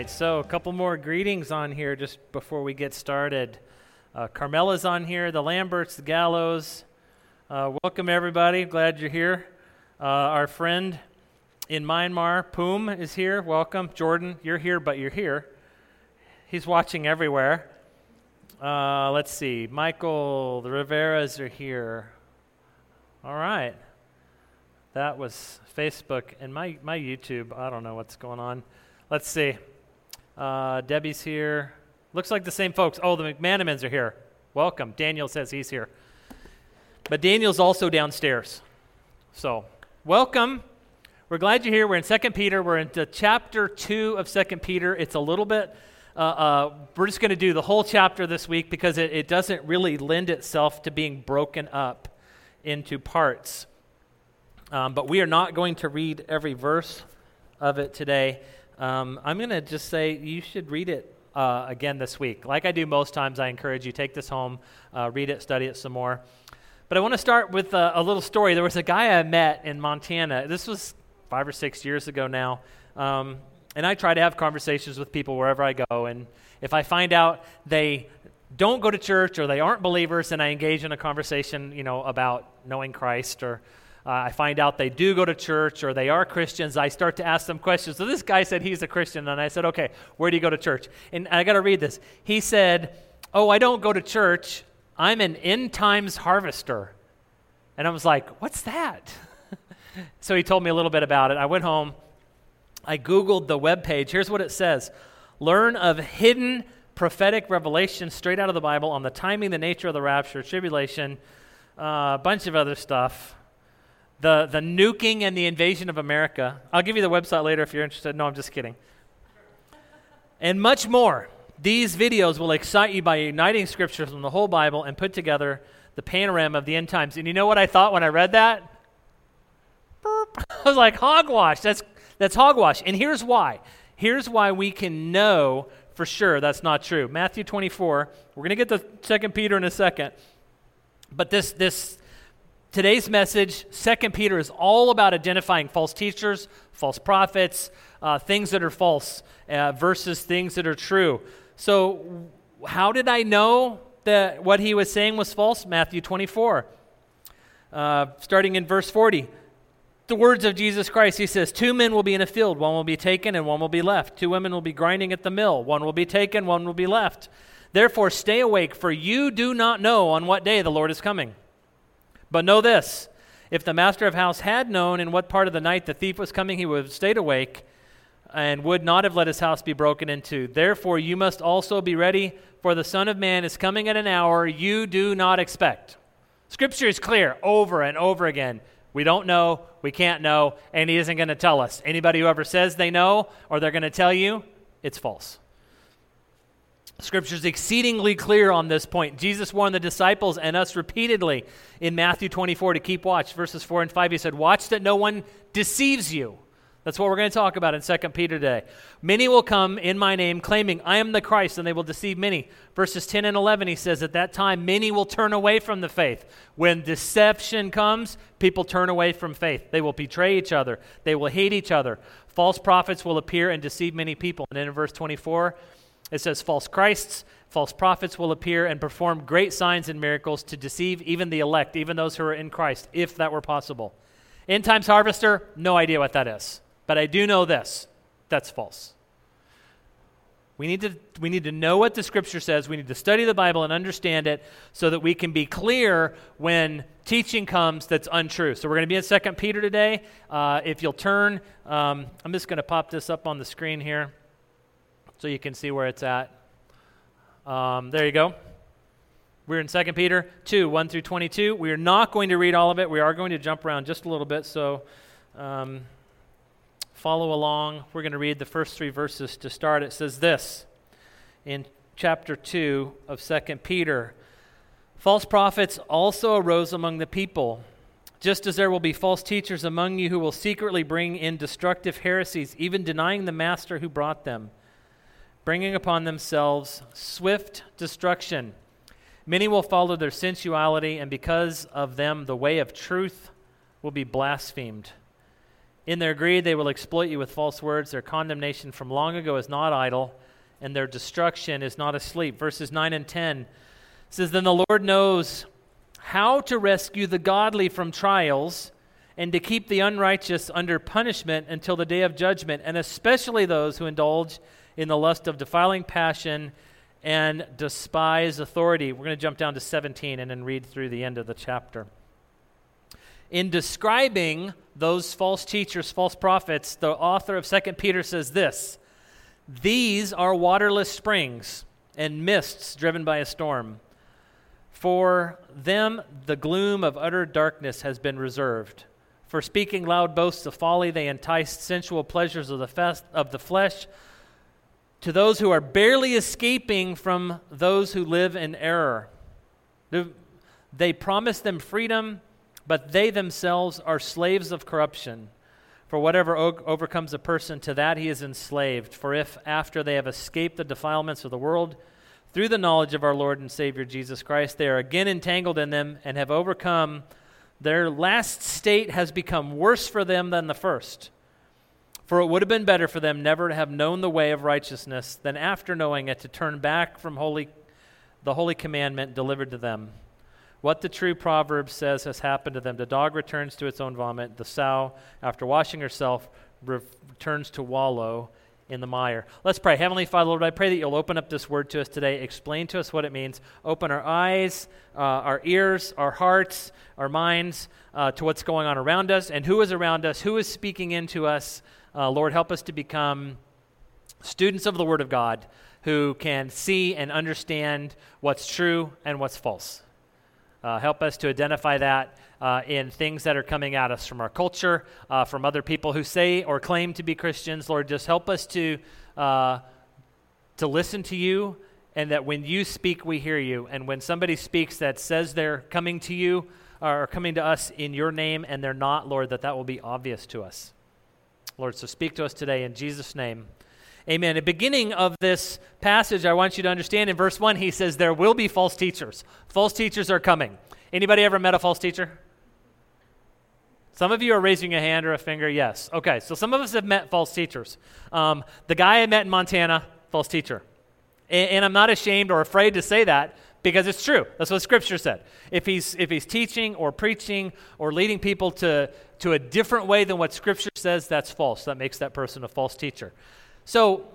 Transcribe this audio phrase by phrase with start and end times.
[0.00, 3.58] right, so a couple more greetings on here just before we get started.
[4.14, 6.84] Uh, Carmela's on here, the Lamberts, the Gallows.
[7.50, 8.64] Uh, welcome, everybody.
[8.64, 9.46] Glad you're here.
[10.00, 10.98] Uh, our friend
[11.68, 13.42] in Myanmar, Poom, is here.
[13.42, 13.90] Welcome.
[13.92, 15.50] Jordan, you're here, but you're here.
[16.46, 17.68] He's watching everywhere.
[18.58, 19.68] Uh, let's see.
[19.70, 22.10] Michael, the Riveras are here.
[23.22, 23.74] All right.
[24.94, 27.54] That was Facebook and my, my YouTube.
[27.54, 28.62] I don't know what's going on.
[29.10, 29.58] Let's see.
[30.40, 31.74] Uh, Debbie's here.
[32.14, 32.98] Looks like the same folks.
[33.02, 34.14] Oh, the McManamans are here.
[34.54, 34.94] Welcome.
[34.96, 35.90] Daniel says he's here.
[37.10, 38.62] But Daniel's also downstairs.
[39.34, 39.66] So,
[40.02, 40.62] welcome.
[41.28, 41.86] We're glad you're here.
[41.86, 42.62] We're in 2 Peter.
[42.62, 44.96] We're into chapter 2 of 2 Peter.
[44.96, 45.76] It's a little bit,
[46.16, 49.28] uh, uh, we're just going to do the whole chapter this week because it, it
[49.28, 52.08] doesn't really lend itself to being broken up
[52.64, 53.66] into parts.
[54.72, 57.02] Um, but we are not going to read every verse
[57.60, 58.40] of it today.
[58.80, 62.46] Um, I'm going to just say you should read it uh, again this week.
[62.46, 64.58] Like I do most times, I encourage you take this home,
[64.94, 66.22] uh, read it, study it some more.
[66.88, 68.54] But I want to start with a, a, little story.
[68.54, 70.48] There was a guy I met in Montana.
[70.48, 70.94] This was
[71.28, 72.60] five or six years ago now.
[72.96, 73.36] Um,
[73.76, 76.06] and I try to have conversations with people wherever I go.
[76.06, 76.26] And
[76.62, 78.08] if I find out they
[78.56, 81.84] don't go to church or they aren't believers, and I engage in a conversation, you
[81.84, 83.60] know, about knowing Christ or
[84.10, 87.18] uh, I find out they do go to church or they are Christians, I start
[87.18, 87.96] to ask them questions.
[87.96, 90.50] So this guy said he's a Christian, and I said, okay, where do you go
[90.50, 90.88] to church?
[91.12, 92.00] And I got to read this.
[92.24, 92.98] He said,
[93.32, 94.64] oh, I don't go to church.
[94.98, 96.92] I'm an end times harvester.
[97.78, 99.14] And I was like, what's that?
[100.20, 101.36] so he told me a little bit about it.
[101.36, 101.94] I went home.
[102.84, 104.10] I Googled the web page.
[104.10, 104.90] Here's what it says
[105.38, 106.64] Learn of hidden
[106.96, 110.42] prophetic revelation straight out of the Bible on the timing, the nature of the rapture,
[110.42, 111.16] tribulation,
[111.78, 113.36] uh, a bunch of other stuff
[114.20, 116.60] the, the nuking and the invasion of America.
[116.72, 118.14] I'll give you the website later if you're interested.
[118.14, 118.76] No, I'm just kidding.
[120.40, 121.28] And much more.
[121.62, 125.60] These videos will excite you by uniting scriptures from the whole Bible and put together
[125.94, 127.16] the panorama of the end times.
[127.16, 128.62] And you know what I thought when I read that?
[130.04, 131.60] I was like, hogwash.
[131.60, 131.82] That's,
[132.18, 132.82] that's hogwash.
[132.84, 133.60] And here's why.
[133.96, 137.08] Here's why we can know for sure that's not true.
[137.08, 138.08] Matthew 24.
[138.34, 140.12] We're going to get to Second Peter in a second.
[141.12, 141.98] But this, this
[142.72, 147.68] Today's message, 2 Peter, is all about identifying false teachers, false prophets,
[148.00, 151.20] uh, things that are false uh, versus things that are true.
[151.56, 152.28] So,
[152.64, 155.66] how did I know that what he was saying was false?
[155.66, 156.64] Matthew 24,
[157.72, 159.26] uh, starting in verse 40.
[160.06, 162.74] The words of Jesus Christ, he says, Two men will be in a field, one
[162.74, 164.16] will be taken and one will be left.
[164.16, 166.86] Two women will be grinding at the mill, one will be taken, one will be
[166.86, 167.28] left.
[167.72, 171.34] Therefore, stay awake, for you do not know on what day the Lord is coming.
[172.30, 173.08] But know this
[173.50, 176.18] if the master of house had known in what part of the night the thief
[176.18, 177.64] was coming, he would have stayed awake
[178.32, 180.46] and would not have let his house be broken into.
[180.46, 182.32] Therefore, you must also be ready,
[182.62, 185.96] for the Son of Man is coming at an hour you do not expect.
[186.48, 188.60] Scripture is clear over and over again.
[188.92, 191.82] We don't know, we can't know, and he isn't going to tell us.
[191.84, 194.44] Anybody who ever says they know or they're going to tell you,
[194.82, 195.39] it's false.
[197.04, 199.18] Scripture is exceedingly clear on this point.
[199.18, 201.44] Jesus warned the disciples and us repeatedly
[201.80, 203.34] in Matthew 24 to keep watch.
[203.34, 206.38] Verses 4 and 5, he said, Watch that no one deceives you.
[206.82, 208.62] That's what we're going to talk about in 2 Peter today.
[209.02, 212.16] Many will come in my name, claiming, I am the Christ, and they will deceive
[212.16, 212.48] many.
[212.74, 215.90] Verses 10 and 11, he says, At that time, many will turn away from the
[215.90, 216.24] faith.
[216.56, 219.70] When deception comes, people turn away from faith.
[219.70, 221.98] They will betray each other, they will hate each other.
[222.28, 224.46] False prophets will appear and deceive many people.
[224.50, 225.54] And then in verse 24,
[226.10, 230.56] it says, False Christs, false prophets will appear and perform great signs and miracles to
[230.56, 233.94] deceive even the elect, even those who are in Christ, if that were possible.
[234.48, 236.60] End times harvester, no idea what that is.
[236.86, 237.86] But I do know this
[238.28, 238.94] that's false.
[240.56, 242.68] We need, to, we need to know what the scripture says.
[242.68, 244.42] We need to study the Bible and understand it
[244.74, 248.54] so that we can be clear when teaching comes that's untrue.
[248.54, 250.02] So we're going to be in 2 Peter today.
[250.28, 253.80] Uh, if you'll turn, um, I'm just going to pop this up on the screen
[253.80, 254.12] here
[255.20, 256.32] so you can see where it's at.
[257.46, 258.34] Um, there you go.
[259.46, 261.54] We're in 2 Peter 2 1 through 22.
[261.56, 262.88] We are not going to read all of it.
[262.88, 264.82] We are going to jump around just a little bit, so
[265.36, 265.82] um,
[266.94, 267.84] follow along.
[267.92, 269.82] We're going to read the first three verses to start.
[269.82, 270.64] It says this
[271.44, 274.14] in chapter 2 of 2 Peter
[274.96, 277.62] False prophets also arose among the people,
[278.20, 281.98] just as there will be false teachers among you who will secretly bring in destructive
[281.98, 284.50] heresies, even denying the master who brought them
[285.44, 288.54] bringing upon themselves swift destruction.
[289.26, 293.30] Many will follow their sensuality, and because of them, the way of truth
[293.82, 294.92] will be blasphemed.
[295.86, 297.90] In their greed, they will exploit you with false words.
[297.90, 300.14] Their condemnation from long ago is not idle,
[300.60, 302.38] and their destruction is not asleep.
[302.38, 303.46] Verses 9 and 10
[304.10, 305.46] says, Then the Lord knows
[305.98, 308.72] how to rescue the godly from trials
[309.16, 313.78] and to keep the unrighteous under punishment until the day of judgment, and especially those
[313.78, 314.38] who indulge
[314.76, 316.52] in the lust of defiling passion
[317.02, 318.92] and despise authority.
[318.92, 321.34] We're going to jump down to 17 and then read through the end of the
[321.34, 321.86] chapter.
[323.30, 328.78] In describing those false teachers, false prophets, the author of 2 Peter says this
[329.62, 331.64] These are waterless springs
[331.96, 333.80] and mists driven by a storm.
[334.70, 338.84] For them, the gloom of utter darkness has been reserved.
[339.26, 343.38] For speaking loud boasts of folly, they enticed sensual pleasures of the, fest, of the
[343.38, 343.86] flesh
[345.00, 349.08] to those who are barely escaping from those who live in error.
[350.72, 352.20] They promise them freedom
[352.70, 355.28] but they themselves are slaves of corruption.
[355.88, 358.94] For whatever overcomes a person, to that he is enslaved.
[358.94, 361.74] For if, after they have escaped the defilements of the world,
[362.32, 365.70] through the knowledge of our Lord and Savior Jesus Christ, they are again entangled in
[365.70, 367.02] them and have overcome,
[367.60, 371.10] their last state has become worse for them than the first.
[372.10, 374.42] For it would have been better for them never to have known the way of
[374.42, 377.48] righteousness than after knowing it to turn back from holy,
[378.24, 379.92] the holy commandment delivered to them.
[380.60, 382.76] What the true proverb says has happened to them.
[382.76, 384.38] The dog returns to its own vomit.
[384.38, 386.28] The sow, after washing herself,
[386.64, 388.30] returns to wallow
[388.68, 389.24] in the mire.
[389.44, 389.76] Let's pray.
[389.76, 392.22] Heavenly Father, Lord, I pray that you'll open up this word to us today.
[392.22, 393.40] Explain to us what it means.
[393.64, 394.66] Open our eyes,
[394.96, 399.46] uh, our ears, our hearts, our minds uh, to what's going on around us and
[399.46, 401.62] who is around us, who is speaking into us.
[401.94, 403.36] Uh, Lord, help us to become
[404.22, 405.46] students of the Word of God
[405.82, 409.82] who can see and understand what's true and what's false.
[410.62, 414.20] Uh, help us to identify that uh, in things that are coming at us from
[414.20, 417.68] our culture, uh, from other people who say or claim to be Christians.
[417.68, 418.78] Lord, just help us to,
[419.16, 419.60] uh,
[420.58, 421.56] to listen to you,
[421.96, 423.66] and that when you speak, we hear you.
[423.68, 426.46] And when somebody speaks that says they're coming to you
[426.80, 429.80] or coming to us in your name and they're not, Lord, that that will be
[429.80, 430.72] obvious to us.
[431.60, 433.46] Lord, so speak to us today in Jesus' name.
[434.08, 434.30] Amen.
[434.30, 437.70] At the beginning of this passage, I want you to understand in verse 1, he
[437.70, 439.24] says, There will be false teachers.
[439.50, 440.56] False teachers are coming.
[440.90, 442.18] Anybody ever met a false teacher?
[443.92, 445.50] Some of you are raising a hand or a finger.
[445.50, 445.90] Yes.
[445.92, 447.76] Okay, so some of us have met false teachers.
[448.10, 450.62] Um, the guy I met in Montana, false teacher.
[451.28, 454.26] And, and I'm not ashamed or afraid to say that because it's true.
[454.38, 455.22] That's what Scripture said.
[455.50, 458.90] If he's, if he's teaching or preaching or leading people to,
[459.20, 461.64] to a different way than what Scripture says, that's false.
[461.64, 463.12] That makes that person a false teacher.
[463.64, 464.08] So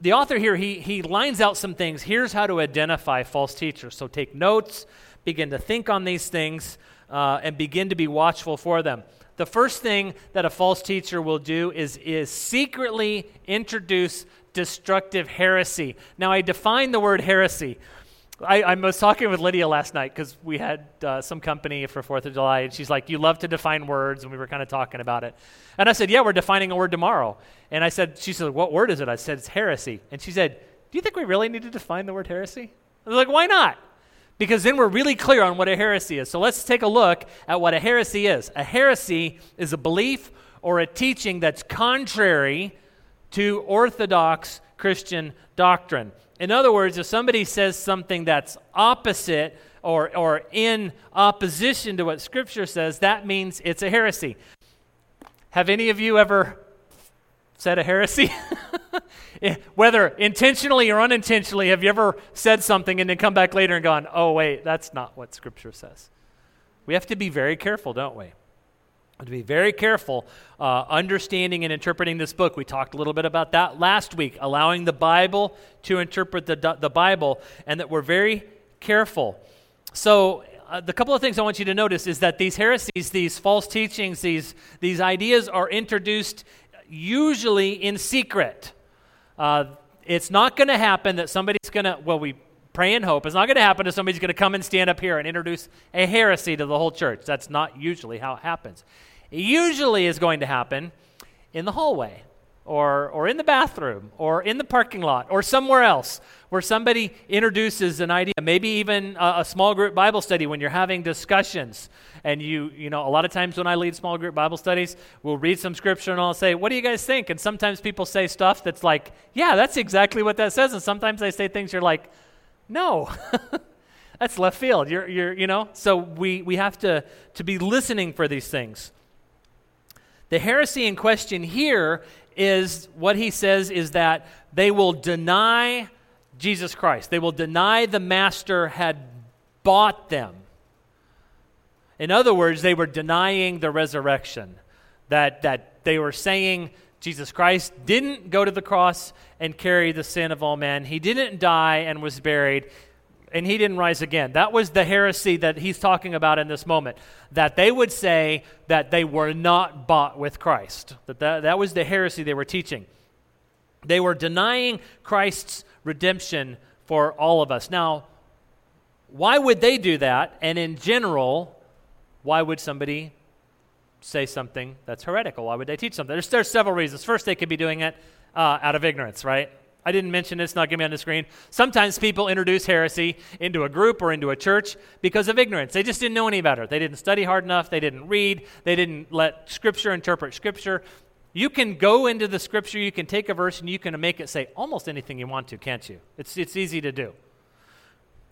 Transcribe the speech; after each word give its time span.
the 0.00 0.12
author 0.12 0.38
here, 0.38 0.56
he, 0.56 0.78
he 0.78 1.02
lines 1.02 1.40
out 1.40 1.56
some 1.56 1.74
things. 1.74 2.02
Here's 2.02 2.32
how 2.32 2.46
to 2.46 2.60
identify 2.60 3.22
false 3.22 3.54
teachers. 3.54 3.96
So 3.96 4.06
take 4.06 4.34
notes, 4.34 4.86
begin 5.24 5.50
to 5.50 5.58
think 5.58 5.90
on 5.90 6.04
these 6.04 6.28
things, 6.28 6.78
uh, 7.10 7.40
and 7.42 7.56
begin 7.56 7.88
to 7.88 7.94
be 7.94 8.08
watchful 8.08 8.56
for 8.56 8.82
them. 8.82 9.02
The 9.36 9.46
first 9.46 9.82
thing 9.82 10.14
that 10.32 10.44
a 10.44 10.50
false 10.50 10.80
teacher 10.80 11.20
will 11.20 11.38
do 11.38 11.70
is, 11.72 11.98
is 11.98 12.30
secretly 12.30 13.26
introduce 13.46 14.24
destructive 14.52 15.28
heresy. 15.28 15.96
Now, 16.16 16.32
I 16.32 16.40
define 16.40 16.90
the 16.90 17.00
word 17.00 17.20
heresy. 17.20 17.78
I, 18.40 18.62
I, 18.62 18.74
was 18.74 18.98
talking 18.98 19.30
with 19.30 19.40
Lydia 19.40 19.66
last 19.66 19.94
night 19.94 20.14
because 20.14 20.36
we 20.42 20.58
had 20.58 20.86
uh, 21.02 21.22
some 21.22 21.40
company 21.40 21.86
for 21.86 22.02
Fourth 22.02 22.26
of 22.26 22.34
July, 22.34 22.60
and 22.60 22.72
she's 22.72 22.90
like, 22.90 23.08
"You 23.08 23.16
love 23.16 23.38
to 23.38 23.48
define 23.48 23.86
words," 23.86 24.24
and 24.24 24.32
we 24.32 24.36
were 24.36 24.46
kind 24.46 24.62
of 24.62 24.68
talking 24.68 25.00
about 25.00 25.24
it. 25.24 25.34
And 25.78 25.88
I 25.88 25.92
said, 25.92 26.10
"Yeah, 26.10 26.20
we're 26.20 26.34
defining 26.34 26.70
a 26.70 26.76
word 26.76 26.90
tomorrow." 26.90 27.38
And 27.70 27.82
I 27.82 27.88
said, 27.88 28.18
"She 28.18 28.34
said, 28.34 28.50
what 28.50 28.72
word 28.72 28.90
is 28.90 29.00
it?" 29.00 29.08
I 29.08 29.16
said, 29.16 29.38
"It's 29.38 29.48
heresy." 29.48 30.02
And 30.10 30.20
she 30.20 30.32
said, 30.32 30.60
"Do 30.90 30.98
you 30.98 31.02
think 31.02 31.16
we 31.16 31.24
really 31.24 31.48
need 31.48 31.62
to 31.62 31.70
define 31.70 32.04
the 32.04 32.12
word 32.12 32.26
heresy?" 32.26 32.74
I 33.06 33.08
was 33.08 33.16
like, 33.16 33.28
"Why 33.28 33.46
not?" 33.46 33.78
Because 34.36 34.62
then 34.62 34.76
we're 34.76 34.88
really 34.88 35.14
clear 35.14 35.42
on 35.42 35.56
what 35.56 35.66
a 35.66 35.74
heresy 35.74 36.18
is. 36.18 36.28
So 36.28 36.38
let's 36.38 36.62
take 36.62 36.82
a 36.82 36.88
look 36.88 37.24
at 37.48 37.58
what 37.58 37.72
a 37.72 37.80
heresy 37.80 38.26
is. 38.26 38.50
A 38.54 38.62
heresy 38.62 39.38
is 39.56 39.72
a 39.72 39.78
belief 39.78 40.30
or 40.60 40.80
a 40.80 40.86
teaching 40.86 41.40
that's 41.40 41.62
contrary 41.62 42.76
to 43.30 43.60
orthodox 43.60 44.60
Christian 44.76 45.32
doctrine. 45.56 46.12
In 46.38 46.50
other 46.50 46.72
words, 46.72 46.98
if 46.98 47.06
somebody 47.06 47.44
says 47.44 47.78
something 47.78 48.24
that's 48.24 48.56
opposite 48.74 49.58
or, 49.82 50.14
or 50.16 50.42
in 50.52 50.92
opposition 51.12 51.96
to 51.96 52.04
what 52.04 52.20
Scripture 52.20 52.66
says, 52.66 52.98
that 52.98 53.26
means 53.26 53.60
it's 53.64 53.82
a 53.82 53.90
heresy. 53.90 54.36
Have 55.50 55.68
any 55.68 55.88
of 55.88 55.98
you 55.98 56.18
ever 56.18 56.58
said 57.56 57.78
a 57.78 57.82
heresy? 57.82 58.32
Eh, 59.42 59.56
whether 59.74 60.08
intentionally 60.08 60.90
or 60.90 60.98
unintentionally, 60.98 61.68
have 61.68 61.82
you 61.82 61.90
ever 61.90 62.16
said 62.32 62.62
something 62.62 63.02
and 63.02 63.10
then 63.10 63.18
come 63.18 63.34
back 63.34 63.52
later 63.52 63.74
and 63.76 63.82
gone, 63.82 64.06
oh, 64.10 64.32
wait, 64.32 64.64
that's 64.64 64.94
not 64.94 65.14
what 65.14 65.34
Scripture 65.34 65.72
says? 65.72 66.08
We 66.86 66.94
have 66.94 67.06
to 67.08 67.16
be 67.16 67.28
very 67.28 67.54
careful, 67.54 67.92
don't 67.92 68.16
we? 68.16 68.32
To 69.24 69.30
be 69.30 69.42
very 69.42 69.72
careful 69.72 70.26
uh, 70.60 70.84
understanding 70.88 71.64
and 71.64 71.72
interpreting 71.72 72.18
this 72.18 72.34
book. 72.34 72.56
We 72.56 72.64
talked 72.64 72.94
a 72.94 72.98
little 72.98 73.14
bit 73.14 73.24
about 73.24 73.52
that 73.52 73.80
last 73.80 74.14
week, 74.14 74.36
allowing 74.40 74.84
the 74.84 74.92
Bible 74.92 75.56
to 75.84 76.00
interpret 76.00 76.44
the, 76.44 76.76
the 76.78 76.90
Bible, 76.90 77.40
and 77.66 77.80
that 77.80 77.88
we're 77.88 78.02
very 78.02 78.44
careful. 78.78 79.40
So, 79.94 80.44
uh, 80.68 80.80
the 80.80 80.92
couple 80.92 81.14
of 81.14 81.20
things 81.20 81.38
I 81.38 81.42
want 81.42 81.58
you 81.58 81.64
to 81.66 81.74
notice 81.74 82.06
is 82.06 82.18
that 82.18 82.38
these 82.38 82.56
heresies, 82.56 83.10
these 83.10 83.38
false 83.38 83.68
teachings, 83.68 84.20
these, 84.20 84.54
these 84.80 85.00
ideas 85.00 85.48
are 85.48 85.70
introduced 85.70 86.44
usually 86.88 87.72
in 87.72 87.96
secret. 87.96 88.72
Uh, 89.38 89.66
it's 90.04 90.30
not 90.30 90.56
going 90.56 90.68
to 90.68 90.76
happen 90.76 91.16
that 91.16 91.30
somebody's 91.30 91.70
going 91.70 91.84
to, 91.84 91.98
well, 92.04 92.18
we 92.18 92.34
pray 92.76 92.94
and 92.94 93.06
hope. 93.06 93.24
It's 93.24 93.34
not 93.34 93.46
going 93.46 93.56
to 93.56 93.62
happen 93.62 93.86
if 93.86 93.94
somebody's 93.94 94.20
going 94.20 94.28
to 94.28 94.34
come 94.34 94.54
and 94.54 94.62
stand 94.62 94.90
up 94.90 95.00
here 95.00 95.18
and 95.18 95.26
introduce 95.26 95.70
a 95.94 96.04
heresy 96.04 96.58
to 96.58 96.66
the 96.66 96.76
whole 96.76 96.90
church. 96.90 97.22
That's 97.24 97.48
not 97.48 97.80
usually 97.80 98.18
how 98.18 98.34
it 98.34 98.40
happens. 98.40 98.84
It 99.30 99.40
usually 99.40 100.04
is 100.04 100.18
going 100.18 100.40
to 100.40 100.46
happen 100.46 100.92
in 101.54 101.64
the 101.64 101.72
hallway 101.72 102.24
or, 102.66 103.08
or 103.08 103.28
in 103.28 103.38
the 103.38 103.44
bathroom 103.44 104.12
or 104.18 104.42
in 104.42 104.58
the 104.58 104.64
parking 104.64 105.00
lot 105.00 105.26
or 105.30 105.42
somewhere 105.42 105.84
else 105.84 106.20
where 106.50 106.60
somebody 106.60 107.14
introduces 107.30 108.00
an 108.00 108.10
idea, 108.10 108.34
maybe 108.42 108.68
even 108.68 109.16
a, 109.18 109.36
a, 109.38 109.44
small 109.44 109.74
group 109.74 109.94
Bible 109.94 110.20
study 110.20 110.46
when 110.46 110.60
you're 110.60 110.68
having 110.68 111.02
discussions. 111.02 111.88
And 112.24 112.42
you, 112.42 112.70
you 112.76 112.90
know, 112.90 113.08
a 113.08 113.10
lot 113.10 113.24
of 113.24 113.30
times 113.30 113.56
when 113.56 113.66
I 113.66 113.76
lead 113.76 113.96
small 113.96 114.18
group 114.18 114.34
Bible 114.34 114.58
studies, 114.58 114.96
we'll 115.22 115.38
read 115.38 115.58
some 115.58 115.74
scripture 115.74 116.12
and 116.12 116.20
I'll 116.20 116.34
say, 116.34 116.54
What 116.54 116.68
do 116.68 116.74
you 116.74 116.82
guys 116.82 117.06
think? 117.06 117.30
And 117.30 117.40
sometimes 117.40 117.80
people 117.80 118.04
say 118.04 118.26
stuff 118.26 118.62
that's 118.62 118.84
like, 118.84 119.12
Yeah, 119.32 119.56
that's 119.56 119.78
exactly 119.78 120.22
what 120.22 120.36
that 120.36 120.52
says. 120.52 120.74
And 120.74 120.82
sometimes 120.82 121.20
they 121.20 121.30
say 121.30 121.48
things 121.48 121.72
you're 121.72 121.80
like, 121.80 122.10
no. 122.68 123.10
That's 124.18 124.38
left 124.38 124.58
field. 124.58 124.88
You're, 124.88 125.08
you're, 125.08 125.32
you 125.32 125.46
know? 125.46 125.68
So 125.72 125.96
we, 125.96 126.42
we 126.42 126.56
have 126.56 126.78
to, 126.78 127.04
to 127.34 127.44
be 127.44 127.58
listening 127.58 128.12
for 128.12 128.28
these 128.28 128.48
things. 128.48 128.92
The 130.28 130.38
heresy 130.38 130.86
in 130.86 130.96
question 130.96 131.42
here 131.42 132.02
is 132.36 132.88
what 132.94 133.16
he 133.16 133.30
says 133.30 133.70
is 133.70 133.92
that 133.92 134.26
they 134.52 134.70
will 134.70 134.92
deny 134.92 135.88
Jesus 136.38 136.74
Christ. 136.74 137.10
They 137.10 137.18
will 137.18 137.32
deny 137.32 137.86
the 137.86 138.00
master 138.00 138.68
had 138.68 138.98
bought 139.62 140.08
them. 140.08 140.34
In 141.98 142.10
other 142.10 142.34
words, 142.34 142.62
they 142.62 142.74
were 142.74 142.86
denying 142.86 143.60
the 143.60 143.70
resurrection. 143.70 144.56
That, 145.08 145.42
that 145.42 145.84
they 145.84 145.98
were 145.98 146.12
saying 146.12 146.70
Jesus 147.06 147.30
Christ 147.30 147.72
didn't 147.86 148.30
go 148.30 148.44
to 148.44 148.50
the 148.50 148.60
cross 148.60 149.12
and 149.38 149.56
carry 149.56 149.92
the 149.92 150.02
sin 150.02 150.32
of 150.32 150.42
all 150.42 150.56
men. 150.56 150.84
He 150.84 150.98
didn't 150.98 151.38
die 151.38 151.84
and 151.86 152.02
was 152.02 152.18
buried 152.18 152.68
and 153.30 153.46
he 153.46 153.58
didn't 153.58 153.76
rise 153.76 154.02
again. 154.02 154.32
That 154.32 154.52
was 154.52 154.70
the 154.70 154.82
heresy 154.82 155.36
that 155.36 155.56
he's 155.56 155.78
talking 155.78 156.16
about 156.16 156.40
in 156.40 156.48
this 156.48 156.66
moment. 156.66 156.98
That 157.30 157.54
they 157.54 157.70
would 157.70 157.92
say 157.92 158.42
that 158.66 158.90
they 158.90 159.04
were 159.04 159.32
not 159.32 159.86
bought 159.86 160.18
with 160.18 160.40
Christ. 160.40 160.96
That, 161.06 161.20
that, 161.20 161.44
that 161.44 161.60
was 161.60 161.74
the 161.74 161.84
heresy 161.84 162.24
they 162.24 162.34
were 162.34 162.44
teaching. 162.44 162.86
They 163.86 164.00
were 164.00 164.16
denying 164.16 164.80
Christ's 165.04 165.64
redemption 165.84 166.56
for 166.86 167.12
all 167.12 167.40
of 167.40 167.52
us. 167.52 167.70
Now, 167.70 168.06
why 169.06 169.38
would 169.38 169.60
they 169.60 169.78
do 169.78 169.96
that? 169.98 170.36
And 170.42 170.58
in 170.58 170.74
general, 170.74 171.56
why 172.24 172.42
would 172.42 172.58
somebody 172.58 173.12
say 174.00 174.26
something 174.26 174.76
that's 174.86 175.04
heretical? 175.04 175.46
Why 175.46 175.56
would 175.56 175.66
they 175.66 175.76
teach 175.76 175.94
something? 175.94 176.14
There's, 176.14 176.28
there's 176.28 176.50
several 176.50 176.74
reasons. 176.74 177.04
First, 177.04 177.26
they 177.26 177.34
could 177.34 177.48
be 177.48 177.56
doing 177.56 177.80
it 177.80 177.96
uh, 178.34 178.58
out 178.62 178.74
of 178.74 178.84
ignorance, 178.84 179.24
right? 179.24 179.50
I 179.84 179.92
didn't 179.92 180.10
mention 180.10 180.38
this, 180.38 180.56
not 180.56 180.68
going 180.68 180.78
to 180.78 180.78
be 180.78 180.84
on 180.84 180.90
the 180.90 180.98
screen. 180.98 181.26
Sometimes 181.50 181.96
people 181.96 182.26
introduce 182.26 182.66
heresy 182.66 183.18
into 183.38 183.62
a 183.62 183.68
group 183.68 184.02
or 184.02 184.12
into 184.12 184.30
a 184.30 184.36
church 184.36 184.76
because 185.00 185.28
of 185.28 185.38
ignorance. 185.38 185.72
They 185.72 185.84
just 185.84 186.00
didn't 186.00 186.14
know 186.14 186.26
any 186.26 186.40
better. 186.40 186.66
They 186.66 186.80
didn't 186.80 186.96
study 186.96 187.22
hard 187.22 187.44
enough. 187.44 187.70
They 187.70 187.78
didn't 187.78 188.08
read. 188.08 188.46
They 188.64 188.74
didn't 188.74 189.12
let 189.12 189.48
Scripture 189.48 189.92
interpret 189.92 190.34
Scripture. 190.34 190.82
You 191.32 191.50
can 191.50 191.76
go 191.76 192.06
into 192.06 192.26
the 192.26 192.38
Scripture, 192.38 192.78
you 192.78 192.90
can 192.90 193.04
take 193.04 193.28
a 193.28 193.34
verse, 193.34 193.60
and 193.60 193.68
you 193.68 193.78
can 193.78 194.00
make 194.00 194.20
it 194.20 194.28
say 194.28 194.48
almost 194.56 194.88
anything 194.88 195.18
you 195.18 195.26
want 195.26 195.48
to, 195.48 195.58
can't 195.58 195.86
you? 195.88 196.00
It's, 196.16 196.36
it's 196.36 196.56
easy 196.56 196.80
to 196.80 196.90
do. 196.90 197.12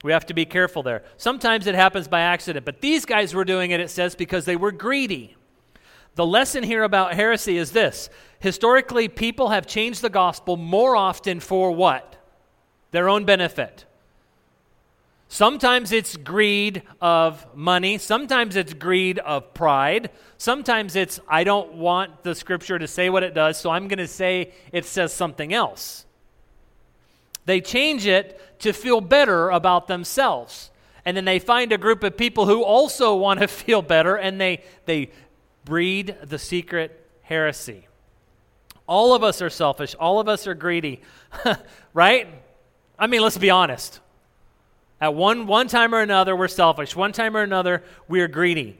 We 0.02 0.12
have 0.12 0.26
to 0.26 0.34
be 0.34 0.46
careful 0.46 0.82
there. 0.82 1.04
Sometimes 1.18 1.66
it 1.66 1.74
happens 1.74 2.08
by 2.08 2.20
accident, 2.20 2.64
but 2.64 2.80
these 2.80 3.04
guys 3.04 3.34
were 3.34 3.44
doing 3.44 3.70
it, 3.70 3.80
it 3.80 3.90
says, 3.90 4.14
because 4.14 4.44
they 4.44 4.56
were 4.56 4.72
greedy. 4.72 5.36
The 6.14 6.26
lesson 6.26 6.62
here 6.62 6.82
about 6.82 7.14
heresy 7.14 7.56
is 7.58 7.72
this 7.72 8.08
historically, 8.38 9.08
people 9.08 9.48
have 9.48 9.66
changed 9.66 10.02
the 10.02 10.10
gospel 10.10 10.56
more 10.56 10.96
often 10.96 11.40
for 11.40 11.72
what? 11.72 12.16
Their 12.90 13.08
own 13.08 13.24
benefit. 13.24 13.86
Sometimes 15.28 15.90
it's 15.90 16.16
greed 16.16 16.82
of 17.00 17.44
money. 17.56 17.98
Sometimes 17.98 18.54
it's 18.54 18.72
greed 18.72 19.18
of 19.18 19.52
pride. 19.54 20.10
Sometimes 20.36 20.94
it's, 20.94 21.18
I 21.26 21.42
don't 21.42 21.72
want 21.72 22.22
the 22.22 22.34
scripture 22.36 22.78
to 22.78 22.86
say 22.86 23.10
what 23.10 23.24
it 23.24 23.34
does, 23.34 23.58
so 23.58 23.70
I'm 23.70 23.88
going 23.88 23.98
to 23.98 24.06
say 24.06 24.52
it 24.70 24.84
says 24.84 25.12
something 25.12 25.52
else. 25.52 26.06
They 27.46 27.60
change 27.60 28.06
it 28.06 28.60
to 28.60 28.72
feel 28.72 29.00
better 29.00 29.50
about 29.50 29.88
themselves. 29.88 30.70
And 31.04 31.16
then 31.16 31.24
they 31.24 31.38
find 31.38 31.72
a 31.72 31.78
group 31.78 32.04
of 32.04 32.16
people 32.16 32.46
who 32.46 32.62
also 32.62 33.16
want 33.16 33.40
to 33.40 33.48
feel 33.64 33.82
better, 33.82 34.14
and 34.14 34.40
they, 34.40 34.62
they 34.86 35.10
breed 35.64 36.16
the 36.22 36.38
secret 36.38 37.08
heresy. 37.22 37.86
All 38.86 39.14
of 39.14 39.22
us 39.22 39.40
are 39.40 39.50
selfish. 39.50 39.94
All 39.98 40.20
of 40.20 40.28
us 40.28 40.46
are 40.46 40.54
greedy, 40.54 41.00
right? 41.94 42.28
I 42.98 43.06
mean, 43.06 43.22
let's 43.22 43.38
be 43.38 43.50
honest. 43.50 44.00
At 45.00 45.14
one, 45.14 45.46
one 45.46 45.68
time 45.68 45.94
or 45.94 46.00
another, 46.00 46.36
we're 46.36 46.48
selfish. 46.48 46.94
One 46.94 47.12
time 47.12 47.36
or 47.36 47.42
another, 47.42 47.82
we're 48.08 48.28
greedy. 48.28 48.78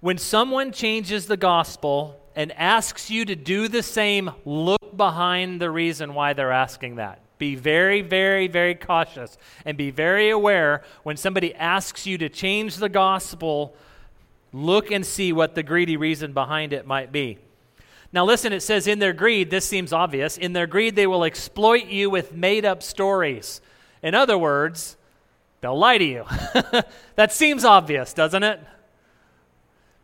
When 0.00 0.18
someone 0.18 0.72
changes 0.72 1.26
the 1.26 1.36
gospel 1.36 2.20
and 2.34 2.52
asks 2.52 3.10
you 3.10 3.24
to 3.26 3.36
do 3.36 3.68
the 3.68 3.82
same, 3.82 4.30
look 4.44 4.96
behind 4.96 5.60
the 5.60 5.70
reason 5.70 6.14
why 6.14 6.32
they're 6.32 6.52
asking 6.52 6.96
that. 6.96 7.20
Be 7.38 7.54
very, 7.54 8.02
very, 8.02 8.48
very 8.48 8.74
cautious 8.74 9.38
and 9.64 9.76
be 9.76 9.90
very 9.90 10.30
aware 10.30 10.82
when 11.02 11.16
somebody 11.16 11.54
asks 11.54 12.06
you 12.06 12.18
to 12.18 12.28
change 12.28 12.76
the 12.76 12.88
gospel 12.88 13.74
Look 14.52 14.90
and 14.90 15.04
see 15.04 15.32
what 15.32 15.54
the 15.54 15.62
greedy 15.62 15.96
reason 15.96 16.32
behind 16.32 16.72
it 16.72 16.86
might 16.86 17.12
be. 17.12 17.38
Now, 18.12 18.24
listen, 18.24 18.52
it 18.52 18.60
says, 18.60 18.86
in 18.86 18.98
their 18.98 19.12
greed, 19.12 19.50
this 19.50 19.64
seems 19.64 19.92
obvious. 19.92 20.36
In 20.36 20.52
their 20.52 20.66
greed, 20.66 20.96
they 20.96 21.06
will 21.06 21.22
exploit 21.22 21.86
you 21.86 22.10
with 22.10 22.32
made 22.32 22.64
up 22.64 22.82
stories. 22.82 23.60
In 24.02 24.14
other 24.14 24.36
words, 24.36 24.96
they'll 25.60 25.78
lie 25.78 25.98
to 25.98 26.04
you. 26.04 26.24
that 27.14 27.32
seems 27.32 27.64
obvious, 27.64 28.12
doesn't 28.12 28.42
it? 28.42 28.60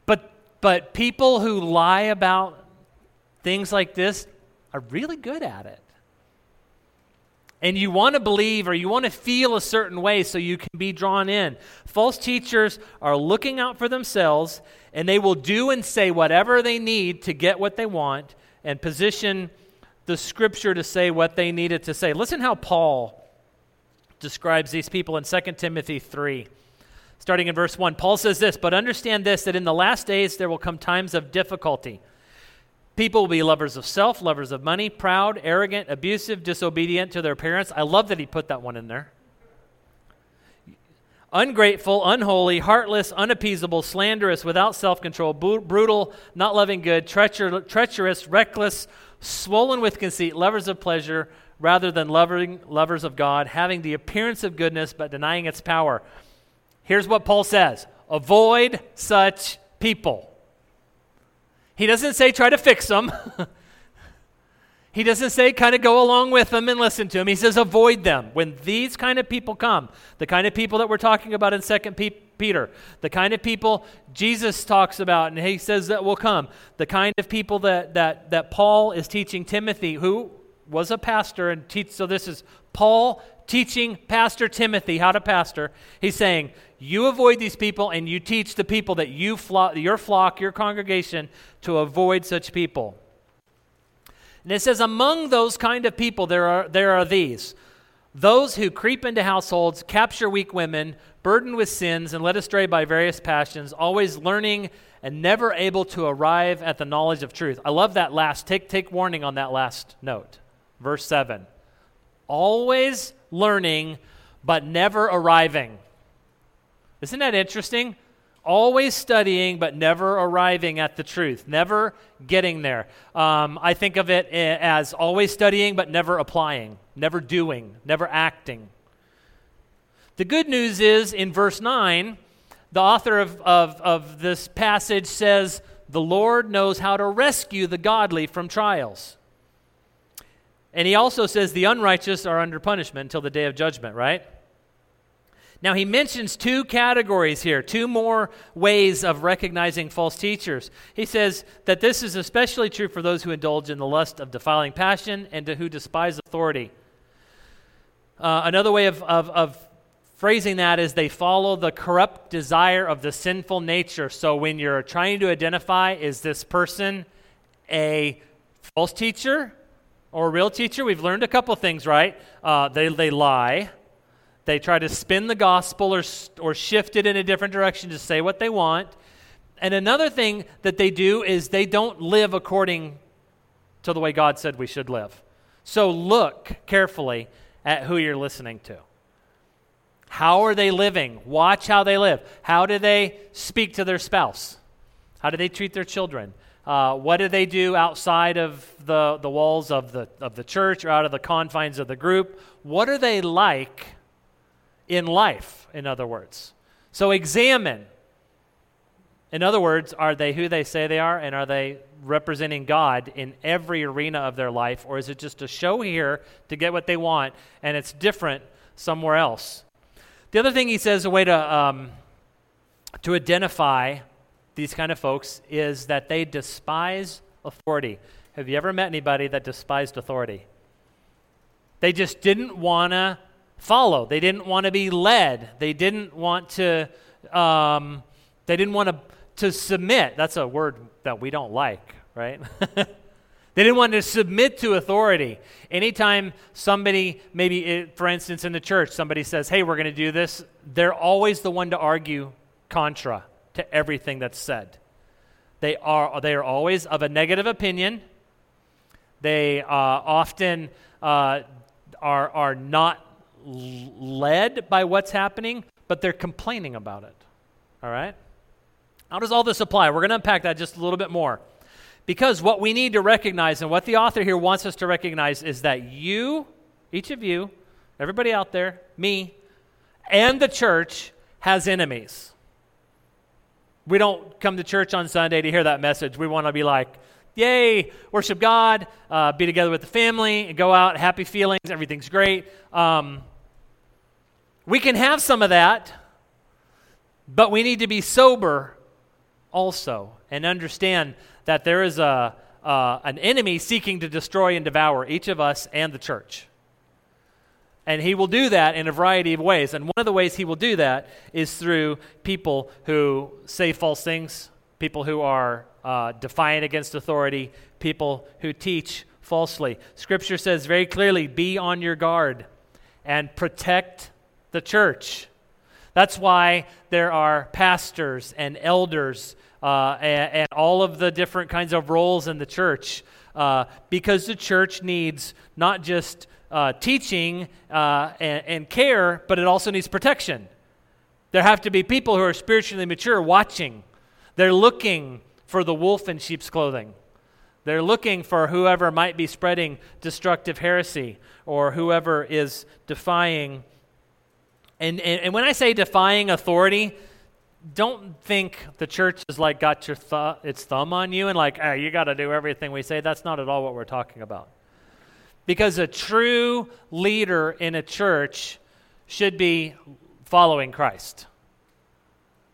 But, 0.05 0.31
but 0.61 0.95
people 0.95 1.41
who 1.41 1.61
lie 1.61 2.03
about 2.03 2.65
things 3.43 3.73
like 3.73 3.95
this 3.95 4.29
are 4.73 4.81
really 4.91 5.17
good 5.17 5.43
at 5.43 5.67
it 5.67 5.81
and 7.66 7.76
you 7.76 7.90
want 7.90 8.14
to 8.14 8.20
believe 8.20 8.68
or 8.68 8.75
you 8.75 8.88
want 8.88 9.04
to 9.04 9.11
feel 9.11 9.56
a 9.56 9.61
certain 9.61 10.00
way 10.00 10.23
so 10.23 10.38
you 10.38 10.56
can 10.56 10.68
be 10.78 10.92
drawn 10.92 11.28
in. 11.28 11.56
False 11.85 12.16
teachers 12.16 12.78
are 13.02 13.16
looking 13.16 13.58
out 13.58 13.76
for 13.76 13.88
themselves 13.88 14.62
and 14.92 15.08
they 15.08 15.18
will 15.18 15.35
do 15.35 15.70
and 15.70 15.85
say 15.85 16.12
whatever 16.12 16.62
they 16.62 16.78
need 16.78 17.23
to 17.23 17.35
get 17.35 17.58
what 17.58 17.76
they 17.76 17.85
want 17.85 18.37
and 18.62 18.80
position 18.80 19.50
the 20.06 20.16
scripture 20.16 20.75
to 20.75 20.85
say 20.85 21.11
what 21.11 21.35
they 21.35 21.50
needed 21.50 21.82
to 21.82 21.92
say. 21.92 22.12
Listen 22.12 22.40
how 22.40 22.54
Paul 22.54 23.28
describes 24.20 24.70
these 24.70 24.88
people 24.88 25.16
in 25.16 25.25
2 25.25 25.40
Timothy 25.56 25.99
3. 25.99 26.46
Starting 27.18 27.49
in 27.49 27.54
verse 27.56 27.76
1, 27.76 27.96
Paul 27.96 28.16
says 28.16 28.38
this, 28.38 28.56
But 28.56 28.75
understand 28.75 29.25
this, 29.25 29.42
that 29.42 29.56
in 29.56 29.64
the 29.64 29.75
last 29.75 30.06
days 30.06 30.37
there 30.37 30.49
will 30.49 30.56
come 30.56 30.78
times 30.78 31.14
of 31.14 31.32
difficulty. 31.32 32.00
People 32.97 33.23
will 33.23 33.29
be 33.29 33.43
lovers 33.43 33.76
of 33.76 33.85
self, 33.85 34.23
lovers 34.23 34.53
of 34.53 34.62
money, 34.62 34.88
proud, 34.88 35.38
arrogant, 35.45 35.91
abusive, 35.91 36.43
disobedient 36.43 37.12
to 37.12 37.21
their 37.21 37.37
parents. 37.37 37.71
I 37.76 37.83
love 37.83 38.09
that 38.09 38.19
he 38.19 38.25
put 38.25 38.49
that 38.49 38.62
one 38.62 38.76
in 38.76 38.88
there. 38.88 39.12
Ungrateful, 41.31 42.09
unholy, 42.09 42.61
heartless, 42.61 43.12
unappeasable, 43.12 43.83
slanderous, 43.83 44.45
without 44.45 44.75
self 44.75 45.03
control, 45.03 45.35
brutal, 45.35 46.15
not 46.35 46.55
loving 46.55 46.81
good, 46.81 47.07
treacher- 47.07 47.69
treacherous, 47.69 48.26
reckless, 48.26 48.88
swollen 49.21 49.83
with 49.83 49.99
conceit, 49.99 50.35
lovers 50.35 50.67
of 50.67 50.81
pleasure 50.81 51.29
rather 51.59 51.91
than 51.91 52.09
loving, 52.09 52.61
lovers 52.67 53.05
of 53.05 53.17
God, 53.17 53.49
having 53.49 53.83
the 53.83 53.93
appearance 53.93 54.45
of 54.45 54.57
goodness 54.57 54.95
but 54.95 55.11
denying 55.11 55.45
its 55.45 55.61
power. 55.61 56.03
Here's 56.83 57.09
what 57.09 57.26
Paul 57.26 57.45
says 57.45 57.87
Avoid 58.09 58.81
such 58.95 59.59
people. 59.81 60.31
He 61.76 61.87
doesn't 61.87 62.14
say 62.14 62.33
try 62.33 62.50
to 62.50 62.59
fix 62.59 62.88
them. 62.88 63.12
he 64.92 65.02
doesn't 65.02 65.30
say 65.30 65.52
kind 65.52 65.75
of 65.75 65.83
go 65.83 66.02
along 66.02 66.30
with 66.30 66.50
them 66.50 66.68
and 66.68 66.80
listen 66.80 67.06
to 67.09 67.18
them. 67.18 67.26
He 67.26 67.35
says 67.35 67.56
avoid 67.56 68.02
them. 68.02 68.30
When 68.33 68.56
these 68.64 68.97
kind 68.97 69.18
of 69.18 69.28
people 69.28 69.54
come, 69.54 69.90
the 70.18 70.26
kind 70.26 70.47
of 70.47 70.54
people 70.54 70.78
that 70.78 70.88
we're 70.88 70.97
talking 70.97 71.35
about 71.35 71.52
in 71.52 71.61
2 71.61 71.90
Peter, 72.38 72.71
the 73.02 73.11
kind 73.11 73.35
of 73.35 73.42
people 73.42 73.85
Jesus 74.14 74.64
talks 74.64 74.99
about 74.99 75.28
and 75.28 75.38
he 75.38 75.59
says 75.59 75.88
that 75.88 76.02
will 76.02 76.16
come, 76.16 76.49
the 76.78 76.87
kind 76.87 77.12
of 77.18 77.28
people 77.28 77.59
that, 77.61 77.92
that, 77.95 78.30
that 78.30 78.50
Paul 78.50 78.92
is 78.92 79.06
teaching 79.06 79.45
Timothy, 79.45 79.95
who 79.95 80.30
was 80.68 80.90
a 80.90 80.99
pastor 80.99 81.50
and 81.50 81.68
teach 81.68 81.92
so 81.92 82.06
this 82.06 82.26
is 82.26 82.42
Paul 82.76 83.23
teaching 83.47 83.97
Pastor 84.06 84.49
Timothy 84.49 84.99
how 84.99 85.11
to 85.11 85.21
pastor. 85.21 85.73
He's 85.99 86.14
saying, 86.14 86.50
You 86.78 87.06
avoid 87.06 87.38
these 87.38 87.56
people 87.56 87.88
and 87.88 88.06
you 88.06 88.21
teach 88.21 88.54
the 88.54 88.64
people 88.64 88.97
that 88.97 89.09
you 89.09 89.38
flock, 89.38 89.76
your 89.76 89.97
flock, 89.97 90.42
your 90.42 90.52
congregation, 90.52 91.30
to 91.62 91.78
avoid 91.78 92.26
such 92.26 92.52
people. 92.52 92.99
And 94.45 94.52
it 94.52 94.61
says, 94.61 94.80
Among 94.80 95.30
those 95.30 95.56
kind 95.56 95.87
of 95.87 95.97
people, 95.97 96.26
there 96.26 96.47
are, 96.47 96.68
there 96.68 96.92
are 96.92 97.06
these 97.06 97.54
those 98.14 98.56
who 98.56 98.71
creep 98.71 99.04
into 99.04 99.23
households, 99.23 99.83
capture 99.83 100.30
weak 100.30 100.54
women, 100.54 100.97
burdened 101.23 101.56
with 101.56 101.68
sins, 101.68 102.14
and 102.14 102.25
led 102.25 102.35
astray 102.35 102.64
by 102.64 102.87
various 102.87 103.21
passions, 103.21 103.75
always 103.75 104.16
learning 104.16 104.71
and 105.02 105.21
never 105.21 105.52
able 105.52 105.85
to 105.85 106.06
arrive 106.06 106.62
at 106.62 106.78
the 106.78 106.87
knowledge 106.87 107.23
of 107.23 107.35
truth. 107.35 107.61
I 107.62 107.71
love 107.71 107.92
that 107.95 108.14
last. 108.14 108.47
Take, 108.47 108.71
take 108.71 108.90
warning 108.90 109.23
on 109.23 109.35
that 109.35 109.52
last 109.52 109.97
note. 110.00 110.38
Verse 110.80 111.04
7 111.04 111.47
always 112.28 113.12
learning, 113.30 113.99
but 114.45 114.64
never 114.64 115.04
arriving. 115.04 115.78
Isn't 117.00 117.18
that 117.18 117.35
interesting? 117.35 117.97
Always 118.45 118.95
studying, 118.95 119.59
but 119.59 119.76
never 119.76 120.14
arriving 120.18 120.78
at 120.78 120.97
the 120.97 121.02
truth, 121.02 121.45
never 121.47 121.95
getting 122.26 122.62
there. 122.62 122.87
Um, 123.14 123.59
I 123.61 123.75
think 123.75 123.97
of 123.97 124.09
it 124.09 124.26
as 124.28 124.92
always 124.92 125.33
studying, 125.33 125.75
but 125.75 125.90
never 125.90 126.18
applying, 126.18 126.78
never 126.95 127.21
doing, 127.21 127.76
never 127.85 128.06
acting. 128.06 128.68
The 130.16 130.25
good 130.25 130.49
news 130.49 130.80
is 130.80 131.12
in 131.12 131.33
verse 131.33 131.61
9, 131.61 132.16
the 132.73 132.80
author 132.80 133.18
of, 133.18 133.40
of, 133.42 133.80
of 133.80 134.21
this 134.21 134.49
passage 134.49 135.06
says, 135.06 135.61
The 135.88 136.00
Lord 136.00 136.50
knows 136.50 136.78
how 136.78 136.97
to 136.97 137.04
rescue 137.04 137.66
the 137.66 137.78
godly 137.78 138.26
from 138.26 138.49
trials. 138.49 139.16
And 140.76 140.87
he 140.87 140.95
also 140.95 141.26
says 141.26 141.54
the 141.54 141.64
unrighteous 141.64 142.26
are 142.26 142.38
under 142.38 142.61
punishment 142.61 143.06
until 143.06 143.23
the 143.23 143.30
day 143.30 143.47
of 143.47 143.54
judgment, 143.54 143.97
right? 143.97 144.23
Now, 145.62 145.73
he 145.73 145.87
mentions 145.87 146.37
two 146.37 146.64
categories 146.64 147.40
here, 147.40 147.62
two 147.62 147.88
more 147.88 148.28
ways 148.54 149.02
of 149.02 149.23
recognizing 149.23 149.88
false 149.88 150.16
teachers. 150.16 150.71
He 150.92 151.06
says 151.06 151.47
that 151.64 151.80
this 151.80 152.02
is 152.02 152.14
especially 152.14 152.68
true 152.68 152.88
for 152.88 153.00
those 153.00 153.23
who 153.23 153.30
indulge 153.30 153.71
in 153.71 153.78
the 153.78 153.87
lust 153.87 154.21
of 154.21 154.30
defiling 154.30 154.73
passion 154.73 155.28
and 155.33 155.49
who 155.49 155.71
despise 155.71 156.21
authority. 156.26 156.71
Uh, 158.21 158.42
another 158.45 158.71
way 158.71 158.85
of, 158.85 159.02
of, 159.04 159.30
of 159.30 159.56
phrasing 160.16 160.56
that 160.56 160.78
is 160.78 160.92
they 160.92 161.09
follow 161.09 161.56
the 161.56 161.73
corrupt 161.73 162.28
desire 162.28 162.85
of 162.85 163.00
the 163.00 163.12
sinful 163.12 163.62
nature. 163.62 164.11
So 164.11 164.37
when 164.37 164.59
you're 164.59 164.83
trying 164.83 165.21
to 165.21 165.30
identify, 165.30 165.95
is 165.95 166.21
this 166.21 166.45
person 166.45 167.06
a 167.71 168.21
false 168.75 168.92
teacher 168.92 169.54
or 170.13 170.27
a 170.27 170.31
real 170.31 170.51
teacher? 170.51 170.85
We've 170.85 171.03
learned 171.03 171.23
a 171.23 171.29
couple 171.29 171.55
things, 171.57 171.87
right? 171.87 172.17
Uh, 172.43 172.69
they, 172.69 172.89
they 172.89 173.11
lie 173.11 173.71
they 174.47 174.61
try 174.61 174.79
to 174.79 174.89
spin 174.89 175.27
the 175.27 175.35
gospel 175.35 175.93
or, 175.95 176.03
or 176.41 176.55
shift 176.55 176.97
it 176.97 177.05
in 177.05 177.17
a 177.17 177.25
different 177.25 177.53
direction 177.53 177.91
to 177.91 177.99
say 177.99 178.21
what 178.21 178.39
they 178.39 178.49
want. 178.49 178.89
And 179.59 179.75
another 179.75 180.09
thing 180.09 180.45
that 180.63 180.79
they 180.79 180.91
do 180.91 181.23
is 181.25 181.49
they 181.49 181.67
don't 181.67 182.01
live 182.01 182.33
according 182.33 182.99
to 183.83 183.93
the 183.93 184.01
way 184.01 184.13
God 184.13 184.39
said 184.39 184.57
we 184.57 184.69
should 184.69 184.89
live. 184.89 185.21
So 185.65 185.91
look 185.91 186.53
carefully 186.67 187.29
at 187.65 187.83
who 187.85 187.97
you're 187.97 188.17
listening 188.17 188.61
to. 188.61 188.79
How 190.09 190.43
are 190.43 190.55
they 190.55 190.71
living? 190.71 191.21
Watch 191.25 191.67
how 191.67 191.83
they 191.83 191.99
live. 191.99 192.21
How 192.43 192.67
do 192.67 192.79
they 192.79 193.19
speak 193.33 193.75
to 193.75 193.85
their 193.85 193.99
spouse? 193.99 194.57
How 195.19 195.31
do 195.31 195.37
they 195.37 195.49
treat 195.49 195.73
their 195.73 195.85
children? 195.85 196.35
Uh, 196.66 196.96
what 196.96 197.18
do 197.18 197.28
they 197.28 197.46
do 197.46 197.76
outside 197.76 198.37
of 198.37 198.68
the, 198.85 199.18
the 199.23 199.30
walls 199.30 199.70
of 199.70 199.92
the, 199.92 200.08
of 200.20 200.35
the 200.35 200.42
church 200.42 200.85
or 200.85 200.90
out 200.90 201.04
of 201.04 201.12
the 201.12 201.18
confines 201.18 201.78
of 201.78 201.87
the 201.87 201.96
group? 201.96 202.40
What 202.62 202.88
are 202.88 202.99
they 202.99 203.20
like 203.20 203.96
in 204.88 205.06
life, 205.06 205.66
in 205.75 205.87
other 205.87 206.06
words. 206.06 206.52
So 206.92 207.11
examine. 207.11 207.87
In 209.32 209.42
other 209.42 209.61
words, 209.61 209.92
are 209.92 210.14
they 210.14 210.32
who 210.32 210.49
they 210.49 210.64
say 210.64 210.87
they 210.87 210.99
are, 210.99 211.18
and 211.18 211.35
are 211.35 211.46
they 211.46 211.78
representing 212.02 212.64
God 212.64 213.12
in 213.14 213.35
every 213.42 213.85
arena 213.85 214.20
of 214.20 214.37
their 214.37 214.50
life, 214.50 214.85
or 214.87 214.99
is 214.99 215.08
it 215.08 215.18
just 215.18 215.42
a 215.42 215.49
show 215.49 215.80
here 215.80 216.23
to 216.49 216.56
get 216.56 216.73
what 216.73 216.87
they 216.87 216.96
want, 216.96 217.35
and 217.62 217.76
it's 217.76 217.92
different 217.92 218.44
somewhere 218.76 219.16
else? 219.16 219.64
The 220.30 220.38
other 220.38 220.52
thing 220.52 220.68
he 220.68 220.78
says, 220.78 221.04
a 221.04 221.11
way 221.11 221.25
to, 221.25 221.54
um, 221.54 221.90
to 223.02 223.14
identify 223.14 223.99
these 224.57 224.75
kind 224.75 224.91
of 224.91 224.99
folks, 224.99 225.43
is 225.49 225.87
that 225.87 226.09
they 226.09 226.25
despise 226.25 227.21
authority. 227.45 228.01
Have 228.33 228.49
you 228.49 228.57
ever 228.57 228.73
met 228.73 228.87
anybody 228.87 229.29
that 229.29 229.45
despised 229.45 229.97
authority? 229.97 230.45
They 231.81 231.93
just 231.93 232.21
didn't 232.21 232.57
want 232.57 232.93
to 232.93 233.19
follow. 233.59 234.07
They 234.07 234.19
didn't 234.19 234.47
want 234.47 234.65
to 234.65 234.73
be 234.73 234.91
led. 234.91 235.51
They 235.59 235.73
didn't 235.73 236.15
want 236.15 236.49
to. 236.51 236.89
Um, 237.33 238.03
they 238.47 238.57
didn't 238.57 238.75
want 238.75 238.89
to 238.89 239.01
to 239.37 239.53
submit. 239.53 240.17
That's 240.17 240.39
a 240.39 240.47
word 240.49 240.77
that 241.03 241.21
we 241.21 241.31
don't 241.31 241.53
like, 241.53 241.95
right? 242.15 242.41
they 242.75 242.85
didn't 243.55 243.77
want 243.77 243.93
to 243.93 244.01
submit 244.01 244.59
to 244.59 244.75
authority. 244.75 245.39
Anytime 245.71 246.33
somebody, 246.55 247.21
maybe 247.35 247.65
it, 247.65 247.97
for 247.97 248.09
instance 248.09 248.45
in 248.45 248.53
the 248.53 248.61
church, 248.61 248.91
somebody 248.91 249.23
says, 249.23 249.51
"Hey, 249.51 249.63
we're 249.63 249.77
going 249.77 249.85
to 249.85 249.93
do 249.93 250.13
this," 250.13 250.45
they're 250.73 250.95
always 250.95 251.41
the 251.41 251.51
one 251.51 251.71
to 251.71 251.79
argue 251.79 252.33
contra 252.71 253.25
to 253.57 253.75
everything 253.75 254.19
that's 254.19 254.39
said. 254.39 254.79
They 255.61 255.77
are 255.77 256.21
they 256.21 256.35
are 256.35 256.45
always 256.45 256.87
of 256.87 257.03
a 257.03 257.09
negative 257.09 257.47
opinion. 257.47 258.03
They 259.21 259.63
uh, 259.63 259.67
often 259.69 260.71
uh, 261.03 261.41
are 262.01 262.31
are 262.31 262.55
not 262.55 263.05
led 263.45 264.69
by 264.69 264.85
what's 264.85 265.11
happening, 265.11 265.65
but 265.89 266.01
they're 266.01 266.13
complaining 266.13 266.75
about 266.75 267.05
it. 267.05 267.15
All 267.83 267.91
right? 267.91 268.15
How 269.11 269.19
does 269.19 269.31
all 269.33 269.45
this 269.45 269.61
apply? 269.61 269.91
We're 269.91 270.01
going 270.01 270.11
to 270.11 270.17
unpack 270.17 270.43
that 270.43 270.57
just 270.57 270.77
a 270.77 270.81
little 270.81 270.97
bit 270.97 271.11
more. 271.11 271.41
Because 272.07 272.43
what 272.43 272.61
we 272.61 272.73
need 272.73 272.95
to 272.95 273.01
recognize, 273.01 273.63
and 273.63 273.71
what 273.71 273.85
the 273.85 273.97
author 273.97 274.23
here 274.23 274.37
wants 274.37 274.67
us 274.67 274.77
to 274.77 274.87
recognize, 274.87 275.43
is 275.43 275.63
that 275.63 275.85
you, 275.85 276.47
each 276.92 277.11
of 277.11 277.23
you, 277.23 277.51
everybody 277.99 278.33
out 278.33 278.53
there, 278.53 278.81
me, 278.97 279.35
and 280.11 280.40
the 280.40 280.49
church 280.49 281.12
has 281.40 281.69
enemies. 281.69 282.33
We 283.87 283.99
don't 283.99 284.40
come 284.40 284.57
to 284.57 284.64
church 284.64 284.94
on 284.94 285.09
Sunday 285.09 285.40
to 285.42 285.51
hear 285.51 285.62
that 285.62 285.81
message. 285.81 286.18
We 286.18 286.27
want 286.27 286.46
to 286.49 286.53
be 286.53 286.64
like, 286.64 286.92
yay, 287.37 287.92
worship 288.11 288.40
God, 288.40 288.88
uh, 289.11 289.31
be 289.33 289.46
together 289.46 289.70
with 289.70 289.83
the 289.83 289.87
family, 289.87 290.49
and 290.49 290.57
go 290.57 290.72
out, 290.72 290.96
happy 290.96 291.22
feelings, 291.22 291.70
everything's 291.70 292.09
great. 292.09 292.46
Um, 292.72 293.22
we 294.64 294.81
can 294.81 294.96
have 294.96 295.22
some 295.22 295.40
of 295.42 295.51
that, 295.51 295.92
but 297.29 297.53
we 297.53 297.62
need 297.62 297.79
to 297.79 297.87
be 297.87 298.01
sober 298.01 298.77
also 299.53 300.11
and 300.31 300.44
understand 300.44 301.14
that 301.44 301.62
there 301.62 301.85
is 301.85 302.01
a, 302.01 302.35
uh, 302.64 302.99
an 303.05 303.18
enemy 303.18 303.59
seeking 303.59 304.01
to 304.01 304.09
destroy 304.09 304.57
and 304.57 304.64
devour 304.64 305.07
each 305.07 305.29
of 305.29 305.38
us 305.38 305.68
and 305.72 305.92
the 305.92 305.99
church. 305.99 306.49
And 307.87 308.03
he 308.03 308.14
will 308.14 308.27
do 308.27 308.49
that 308.49 308.75
in 308.75 308.88
a 308.88 308.92
variety 308.92 309.33
of 309.33 309.40
ways. 309.40 309.72
And 309.72 309.85
one 309.85 309.92
of 309.96 310.05
the 310.05 310.12
ways 310.12 310.35
he 310.35 310.44
will 310.44 310.57
do 310.57 310.77
that 310.77 311.09
is 311.33 311.57
through 311.57 311.99
people 312.25 312.70
who 312.85 313.31
say 313.44 313.72
false 313.72 314.03
things, 314.03 314.51
people 314.79 315.05
who 315.05 315.20
are 315.20 315.66
uh, 315.85 316.12
defiant 316.12 316.64
against 316.64 316.96
authority, 316.96 317.53
people 317.79 318.27
who 318.40 318.53
teach 318.53 319.05
falsely. 319.20 319.79
Scripture 319.94 320.37
says 320.37 320.66
very 320.66 320.87
clearly 320.87 321.29
be 321.29 321.59
on 321.59 321.81
your 321.81 321.94
guard 321.94 322.46
and 323.05 323.35
protect 323.37 324.11
the 324.51 324.61
church. 324.61 325.29
That's 325.94 326.18
why 326.18 326.66
there 326.90 327.12
are 327.12 327.49
pastors 327.53 328.35
and 328.37 328.59
elders 328.61 329.37
uh, 329.62 329.96
and, 330.01 330.33
and, 330.33 330.49
all 330.53 330.83
of 330.83 330.99
the 330.99 331.11
different 331.11 331.51
kinds 331.51 331.72
of 331.72 331.88
roles 331.88 332.29
in 332.29 332.38
the 332.38 332.46
church. 332.46 333.03
Uh, 333.35 333.64
because 333.90 334.27
the 334.27 334.35
church 334.35 334.83
needs 334.83 335.35
not 335.57 335.83
just 335.83 336.27
uh, 336.57 336.73
teaching 336.73 337.49
uh, 337.71 338.12
and, 338.19 338.47
and 338.47 338.71
care, 338.71 339.23
but 339.29 339.38
it 339.38 339.47
also 339.47 339.71
needs 339.71 339.87
protection. 339.87 340.49
There 341.31 341.42
have 341.42 341.61
to 341.62 341.71
be 341.71 341.83
people 341.83 342.16
who 342.16 342.23
are 342.23 342.33
spiritually 342.33 342.87
mature 342.87 343.21
watching. 343.21 343.85
They're 344.37 344.53
looking 344.53 345.21
for 345.47 345.62
the 345.62 345.75
wolf 345.75 346.09
in 346.09 346.19
sheep's 346.19 346.49
clothing. 346.49 346.95
They're 347.64 347.83
looking 347.83 348.23
for 348.23 348.47
whoever 348.47 348.90
might 348.90 349.16
be 349.16 349.27
spreading 349.27 349.79
destructive 350.01 350.59
heresy 350.59 351.19
or 351.45 351.73
whoever 351.73 352.25
is 352.25 352.64
defying 352.87 353.64
and, 354.79 355.01
and, 355.01 355.21
and 355.23 355.35
when 355.35 355.45
I 355.45 355.53
say 355.53 355.73
defying 355.73 356.31
authority, 356.31 356.95
don't 357.75 358.21
think 358.23 358.59
the 358.79 358.87
church 358.87 359.23
has 359.29 359.38
like 359.38 359.59
got 359.59 359.88
your 359.88 359.97
th- 359.97 360.37
its 360.45 360.64
thumb 360.64 360.92
on 360.92 361.12
you 361.12 361.29
and 361.29 361.37
like, 361.37 361.59
hey, 361.59 361.81
you 361.81 361.90
got 361.90 362.05
to 362.05 362.14
do 362.14 362.33
everything 362.33 362.73
we 362.73 362.83
say. 362.83 363.01
That's 363.01 363.25
not 363.25 363.40
at 363.40 363.49
all 363.49 363.64
what 363.64 363.75
we're 363.75 363.85
talking 363.85 364.23
about. 364.23 364.49
Because 365.46 365.78
a 365.78 365.87
true 365.87 366.68
leader 366.90 367.52
in 367.52 367.74
a 367.74 367.82
church 367.82 368.59
should 369.06 369.38
be 369.38 369.74
following 370.24 370.72
Christ. 370.72 371.26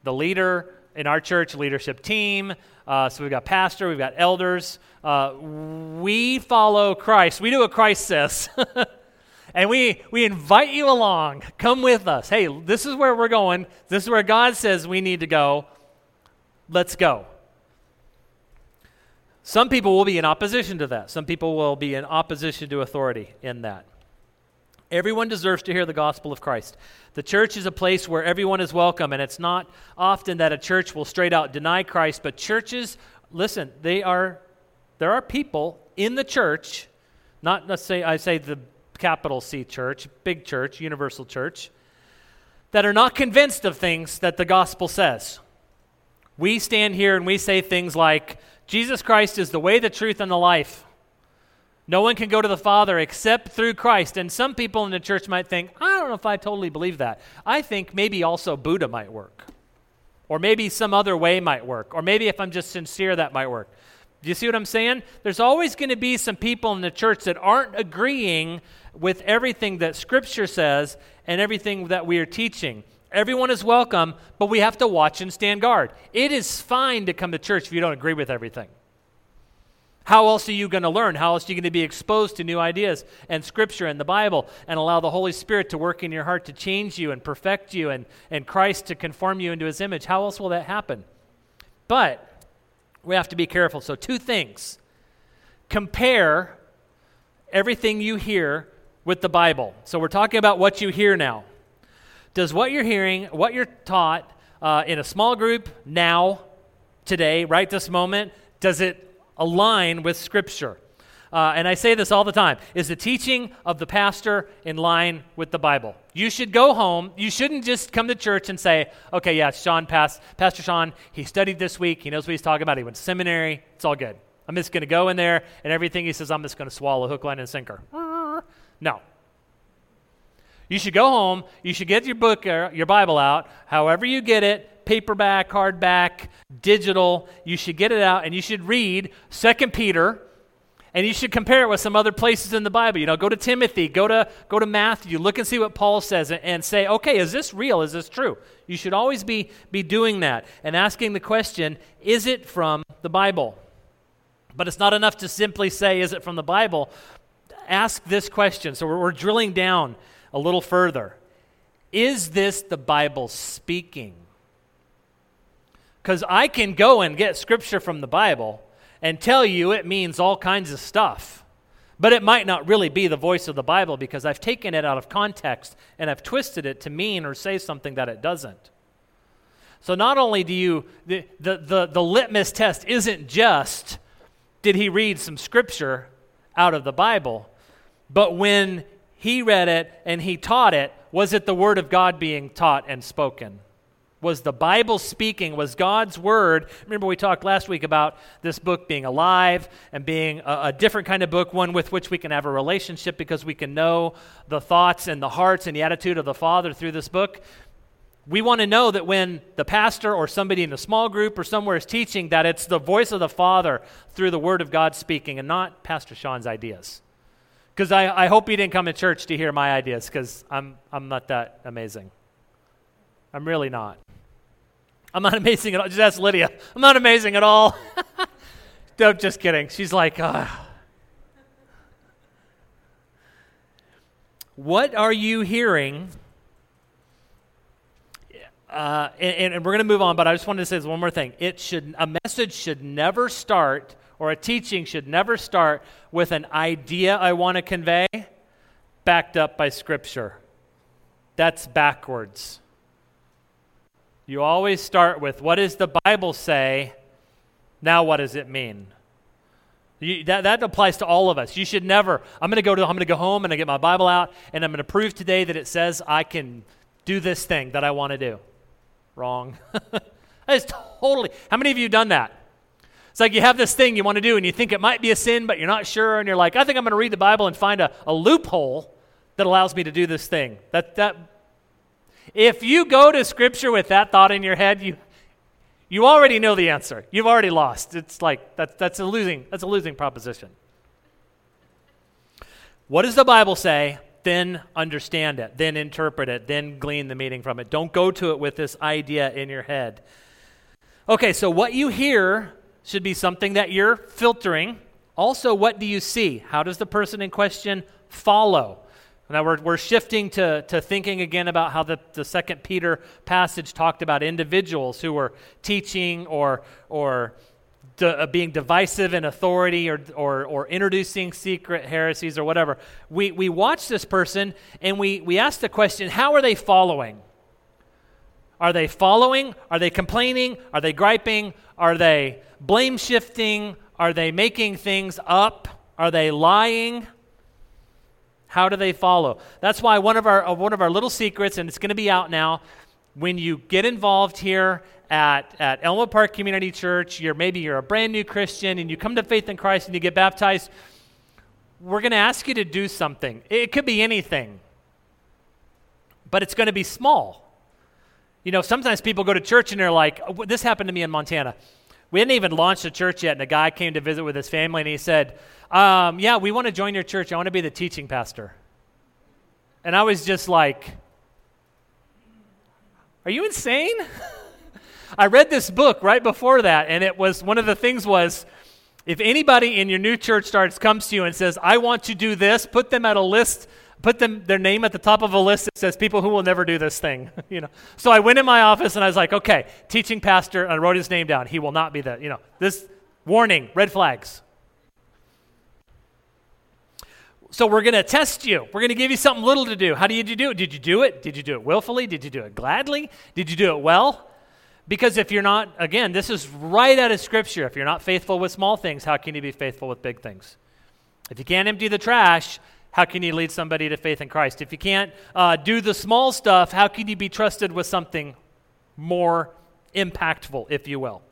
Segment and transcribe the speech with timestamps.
[0.05, 2.55] The leader in our church leadership team,
[2.87, 4.78] uh, so we've got pastor, we've got elders.
[5.02, 7.40] Uh, we follow Christ.
[7.40, 8.48] We do what Christ says.
[9.55, 11.42] And we, we invite you along.
[11.59, 12.28] Come with us.
[12.28, 13.66] Hey, this is where we're going.
[13.88, 15.66] This is where God says we need to go.
[16.68, 17.26] Let's go.
[19.42, 21.11] Some people will be in opposition to that.
[21.11, 23.85] Some people will be in opposition to authority in that.
[24.90, 26.76] Everyone deserves to hear the gospel of Christ.
[27.14, 30.59] The church is a place where everyone is welcome, and it's not often that a
[30.59, 32.98] church will straight out deny Christ, but churches,
[33.31, 34.38] listen, they are
[34.98, 36.87] there are people in the church,
[37.40, 38.59] not let's say I say the
[38.98, 41.70] capital C church, big church, universal church,
[42.70, 45.40] that are not convinced of things that the gospel says.
[46.38, 48.38] We stand here and we say things like,
[48.73, 50.87] Jesus Christ is the way, the truth, and the life.
[51.87, 54.17] No one can go to the Father except through Christ.
[54.17, 56.97] And some people in the church might think, I don't know if I totally believe
[56.97, 57.21] that.
[57.45, 59.45] I think maybe also Buddha might work.
[60.27, 61.95] Or maybe some other way might work.
[61.95, 63.69] Or maybe if I'm just sincere, that might work.
[64.23, 65.03] Do you see what I'm saying?
[65.23, 68.63] There's always going to be some people in the church that aren't agreeing
[68.95, 72.85] with everything that Scripture says and everything that we are teaching.
[73.12, 75.92] Everyone is welcome, but we have to watch and stand guard.
[76.12, 78.68] It is fine to come to church if you don't agree with everything.
[80.05, 81.14] How else are you going to learn?
[81.14, 84.05] How else are you going to be exposed to new ideas and Scripture and the
[84.05, 87.22] Bible and allow the Holy Spirit to work in your heart to change you and
[87.22, 90.07] perfect you and, and Christ to conform you into His image?
[90.07, 91.05] How else will that happen?
[91.87, 92.44] But
[93.05, 93.81] we have to be careful.
[93.81, 94.79] So, two things
[95.68, 96.57] compare
[97.53, 98.68] everything you hear
[99.05, 99.75] with the Bible.
[99.85, 101.44] So, we're talking about what you hear now.
[102.35, 104.31] Does what you're hearing, what you're taught
[104.62, 106.40] uh, in a small group now,
[107.05, 110.79] today, right this moment, does it align with Scripture?
[111.33, 114.77] Uh, and I say this all the time, is the teaching of the pastor in
[114.77, 115.95] line with the Bible?
[116.12, 117.11] You should go home.
[117.16, 121.59] You shouldn't just come to church and say, okay, yeah, Sean Pastor Sean, he studied
[121.59, 122.03] this week.
[122.03, 122.77] He knows what he's talking about.
[122.79, 123.62] He went to seminary.
[123.75, 124.16] It's all good.
[124.47, 126.75] I'm just going to go in there and everything he says, I'm just going to
[126.75, 127.83] swallow hook, line, and sinker.
[128.81, 129.01] No.
[130.73, 131.45] You should go home.
[131.63, 136.29] You should get your book, uh, your Bible out, however you get it, paperback, hardback,
[136.63, 137.29] digital.
[137.45, 140.23] You should get it out and you should read Second Peter
[140.95, 143.01] and you should compare it with some other places in the Bible.
[143.01, 146.01] You know, go to Timothy, go to, go to Matthew, look and see what Paul
[146.01, 147.83] says and, and say, okay, is this real?
[147.83, 148.39] Is this true?
[148.67, 153.11] You should always be, be doing that and asking the question, is it from the
[153.11, 153.59] Bible?
[154.57, 156.89] But it's not enough to simply say, is it from the Bible?
[157.69, 158.75] Ask this question.
[158.75, 159.97] So we're, we're drilling down
[160.33, 161.16] a little further.
[161.92, 164.14] Is this the Bible speaking?
[166.03, 168.62] Because I can go and get scripture from the Bible
[169.03, 171.45] and tell you it means all kinds of stuff.
[172.01, 174.85] But it might not really be the voice of the Bible because I've taken it
[174.85, 178.71] out of context and I've twisted it to mean or say something that it doesn't.
[179.83, 183.99] So not only do you, the, the, the, the litmus test isn't just
[184.62, 186.07] did he read some scripture
[186.57, 187.51] out of the Bible,
[188.09, 188.85] but when
[189.23, 192.87] he read it and he taught it, was it the Word of God being taught
[192.89, 193.61] and spoken?
[194.21, 195.55] Was the Bible speaking?
[195.55, 196.69] Was God's Word?
[196.87, 201.07] Remember, we talked last week about this book being alive and being a, a, different
[201.07, 204.15] kind of book, one with which we can have a relationship because we can know
[204.49, 207.43] the thoughts and the hearts and the attitude of the Father through this book.
[208.27, 211.45] We want to know that when the pastor or somebody in a small group or
[211.45, 213.83] somewhere is teaching, that it's the voice of the Father
[214.15, 217.03] through the Word of God speaking and not Pastor Sean's ideas.
[217.75, 220.77] Because I, I hope he didn't come to church to hear my ideas because I'm,
[220.93, 222.11] I'm not that amazing.
[223.33, 223.99] I'm really not.
[225.15, 225.89] I'm not amazing at all.
[225.89, 226.51] Just ask Lydia.
[226.75, 227.77] I'm not amazing at all.
[228.99, 229.69] no, just kidding.
[229.69, 230.47] She's like, uh.
[234.57, 236.09] what are you hearing?
[238.69, 240.99] Uh, and, and, we're going to move on, but I just wanted to say one
[240.99, 241.35] more thing.
[241.39, 245.83] It should a message should never start, or a teaching should never start
[246.13, 248.07] with an idea I want to convey,
[249.05, 250.37] backed up by Scripture.
[251.35, 252.61] That's backwards.
[254.27, 256.93] You always start with what does the Bible say?
[257.83, 258.87] Now, what does it mean?
[259.99, 261.57] You, that, that applies to all of us.
[261.57, 263.57] You should never, I'm going to go to, I'm going to go home and I
[263.57, 266.63] get my Bible out and I'm going to prove today that it says I can
[267.05, 268.39] do this thing that I want to do.
[269.17, 269.59] Wrong.
[269.91, 270.05] that
[270.49, 270.65] is
[271.01, 272.39] totally, how many of you done that?
[273.12, 275.03] It's like you have this thing you want to do and you think it might
[275.03, 276.96] be a sin, but you're not sure, and you're like, I think I'm going to
[276.96, 278.94] read the Bible and find a, a loophole
[279.37, 280.57] that allows me to do this thing.
[280.70, 281.16] That, that
[282.33, 284.96] if you go to Scripture with that thought in your head, you,
[285.90, 287.05] you already know the answer.
[287.11, 287.94] You've already lost.
[287.94, 290.48] It's like that, that's, a losing, that's a losing proposition.
[292.88, 293.98] What does the Bible say?
[294.22, 297.68] Then understand it, then interpret it, then glean the meaning from it.
[297.68, 300.01] Don't go to it with this idea in your head.
[301.09, 304.79] Okay, so what you hear should be something that you're filtering.
[305.16, 306.38] Also, what do you see?
[306.38, 308.79] How does the person in question follow?
[309.33, 313.73] Now we're, we're shifting to, to thinking again about how the, the second Peter passage
[313.73, 317.35] talked about individuals who were teaching or, or
[317.97, 322.77] de, uh, being divisive in authority or, or, or introducing secret heresies or whatever.
[323.09, 327.21] We, we watch this person and we, we ask the question how are they following?
[328.61, 329.55] Are they following?
[329.71, 330.59] Are they complaining?
[330.75, 331.55] Are they griping?
[331.83, 333.75] Are they blame shifting?
[333.99, 335.66] Are they making things up?
[335.99, 337.09] Are they lying?
[338.47, 339.40] How do they follow?
[339.61, 341.97] That's why one of our, uh, one of our little secrets, and it's going to
[341.97, 342.61] be out now,
[343.14, 347.83] when you get involved here at, at Elmwood Park Community Church, you're, maybe you're a
[347.83, 350.71] brand new Christian and you come to faith in Christ and you get baptized,
[351.81, 353.42] we're going to ask you to do something.
[353.51, 354.61] It could be anything,
[356.31, 357.52] but it's going to be small.
[358.44, 361.11] You know, sometimes people go to church and they're like, this happened to me in
[361.11, 361.55] Montana.
[362.11, 364.46] We hadn't even launched the church yet, and a guy came to visit with his
[364.46, 365.38] family, and he said,
[365.70, 367.33] um, Yeah, we want to join your church.
[367.33, 368.55] I want to be the teaching pastor.
[369.83, 370.94] And I was just like,
[373.24, 373.94] Are you insane?
[375.18, 378.44] I read this book right before that, and it was one of the things was
[379.07, 382.14] if anybody in your new church starts comes to you and says, I want to
[382.14, 383.68] do this, put them at a list
[384.03, 386.43] put them their name at the top of a list that says people who will
[386.43, 387.69] never do this thing you know.
[387.97, 390.77] So i went in my office and i was like okay teaching pastor and i
[390.77, 391.47] wrote his name down.
[391.47, 392.85] He will not be that you know this
[393.25, 394.43] warning red flags.
[397.51, 398.67] So we're going to test you.
[398.73, 399.95] We're going to give you something little to do.
[399.95, 400.57] How did you do it?
[400.57, 401.21] Did you do it?
[401.21, 402.07] Did you do it willfully?
[402.07, 403.11] Did you do it gladly?
[403.35, 404.27] Did you do it well?
[404.88, 407.67] Because if you're not again this is right out of scripture.
[407.67, 410.57] If you're not faithful with small things how can you be faithful with big things?
[411.31, 412.59] If you can't empty the trash
[412.92, 414.62] how can you lead somebody to faith in Christ?
[414.62, 418.37] If you can't uh, do the small stuff, how can you be trusted with something
[418.96, 419.50] more
[419.94, 421.22] impactful, if you will?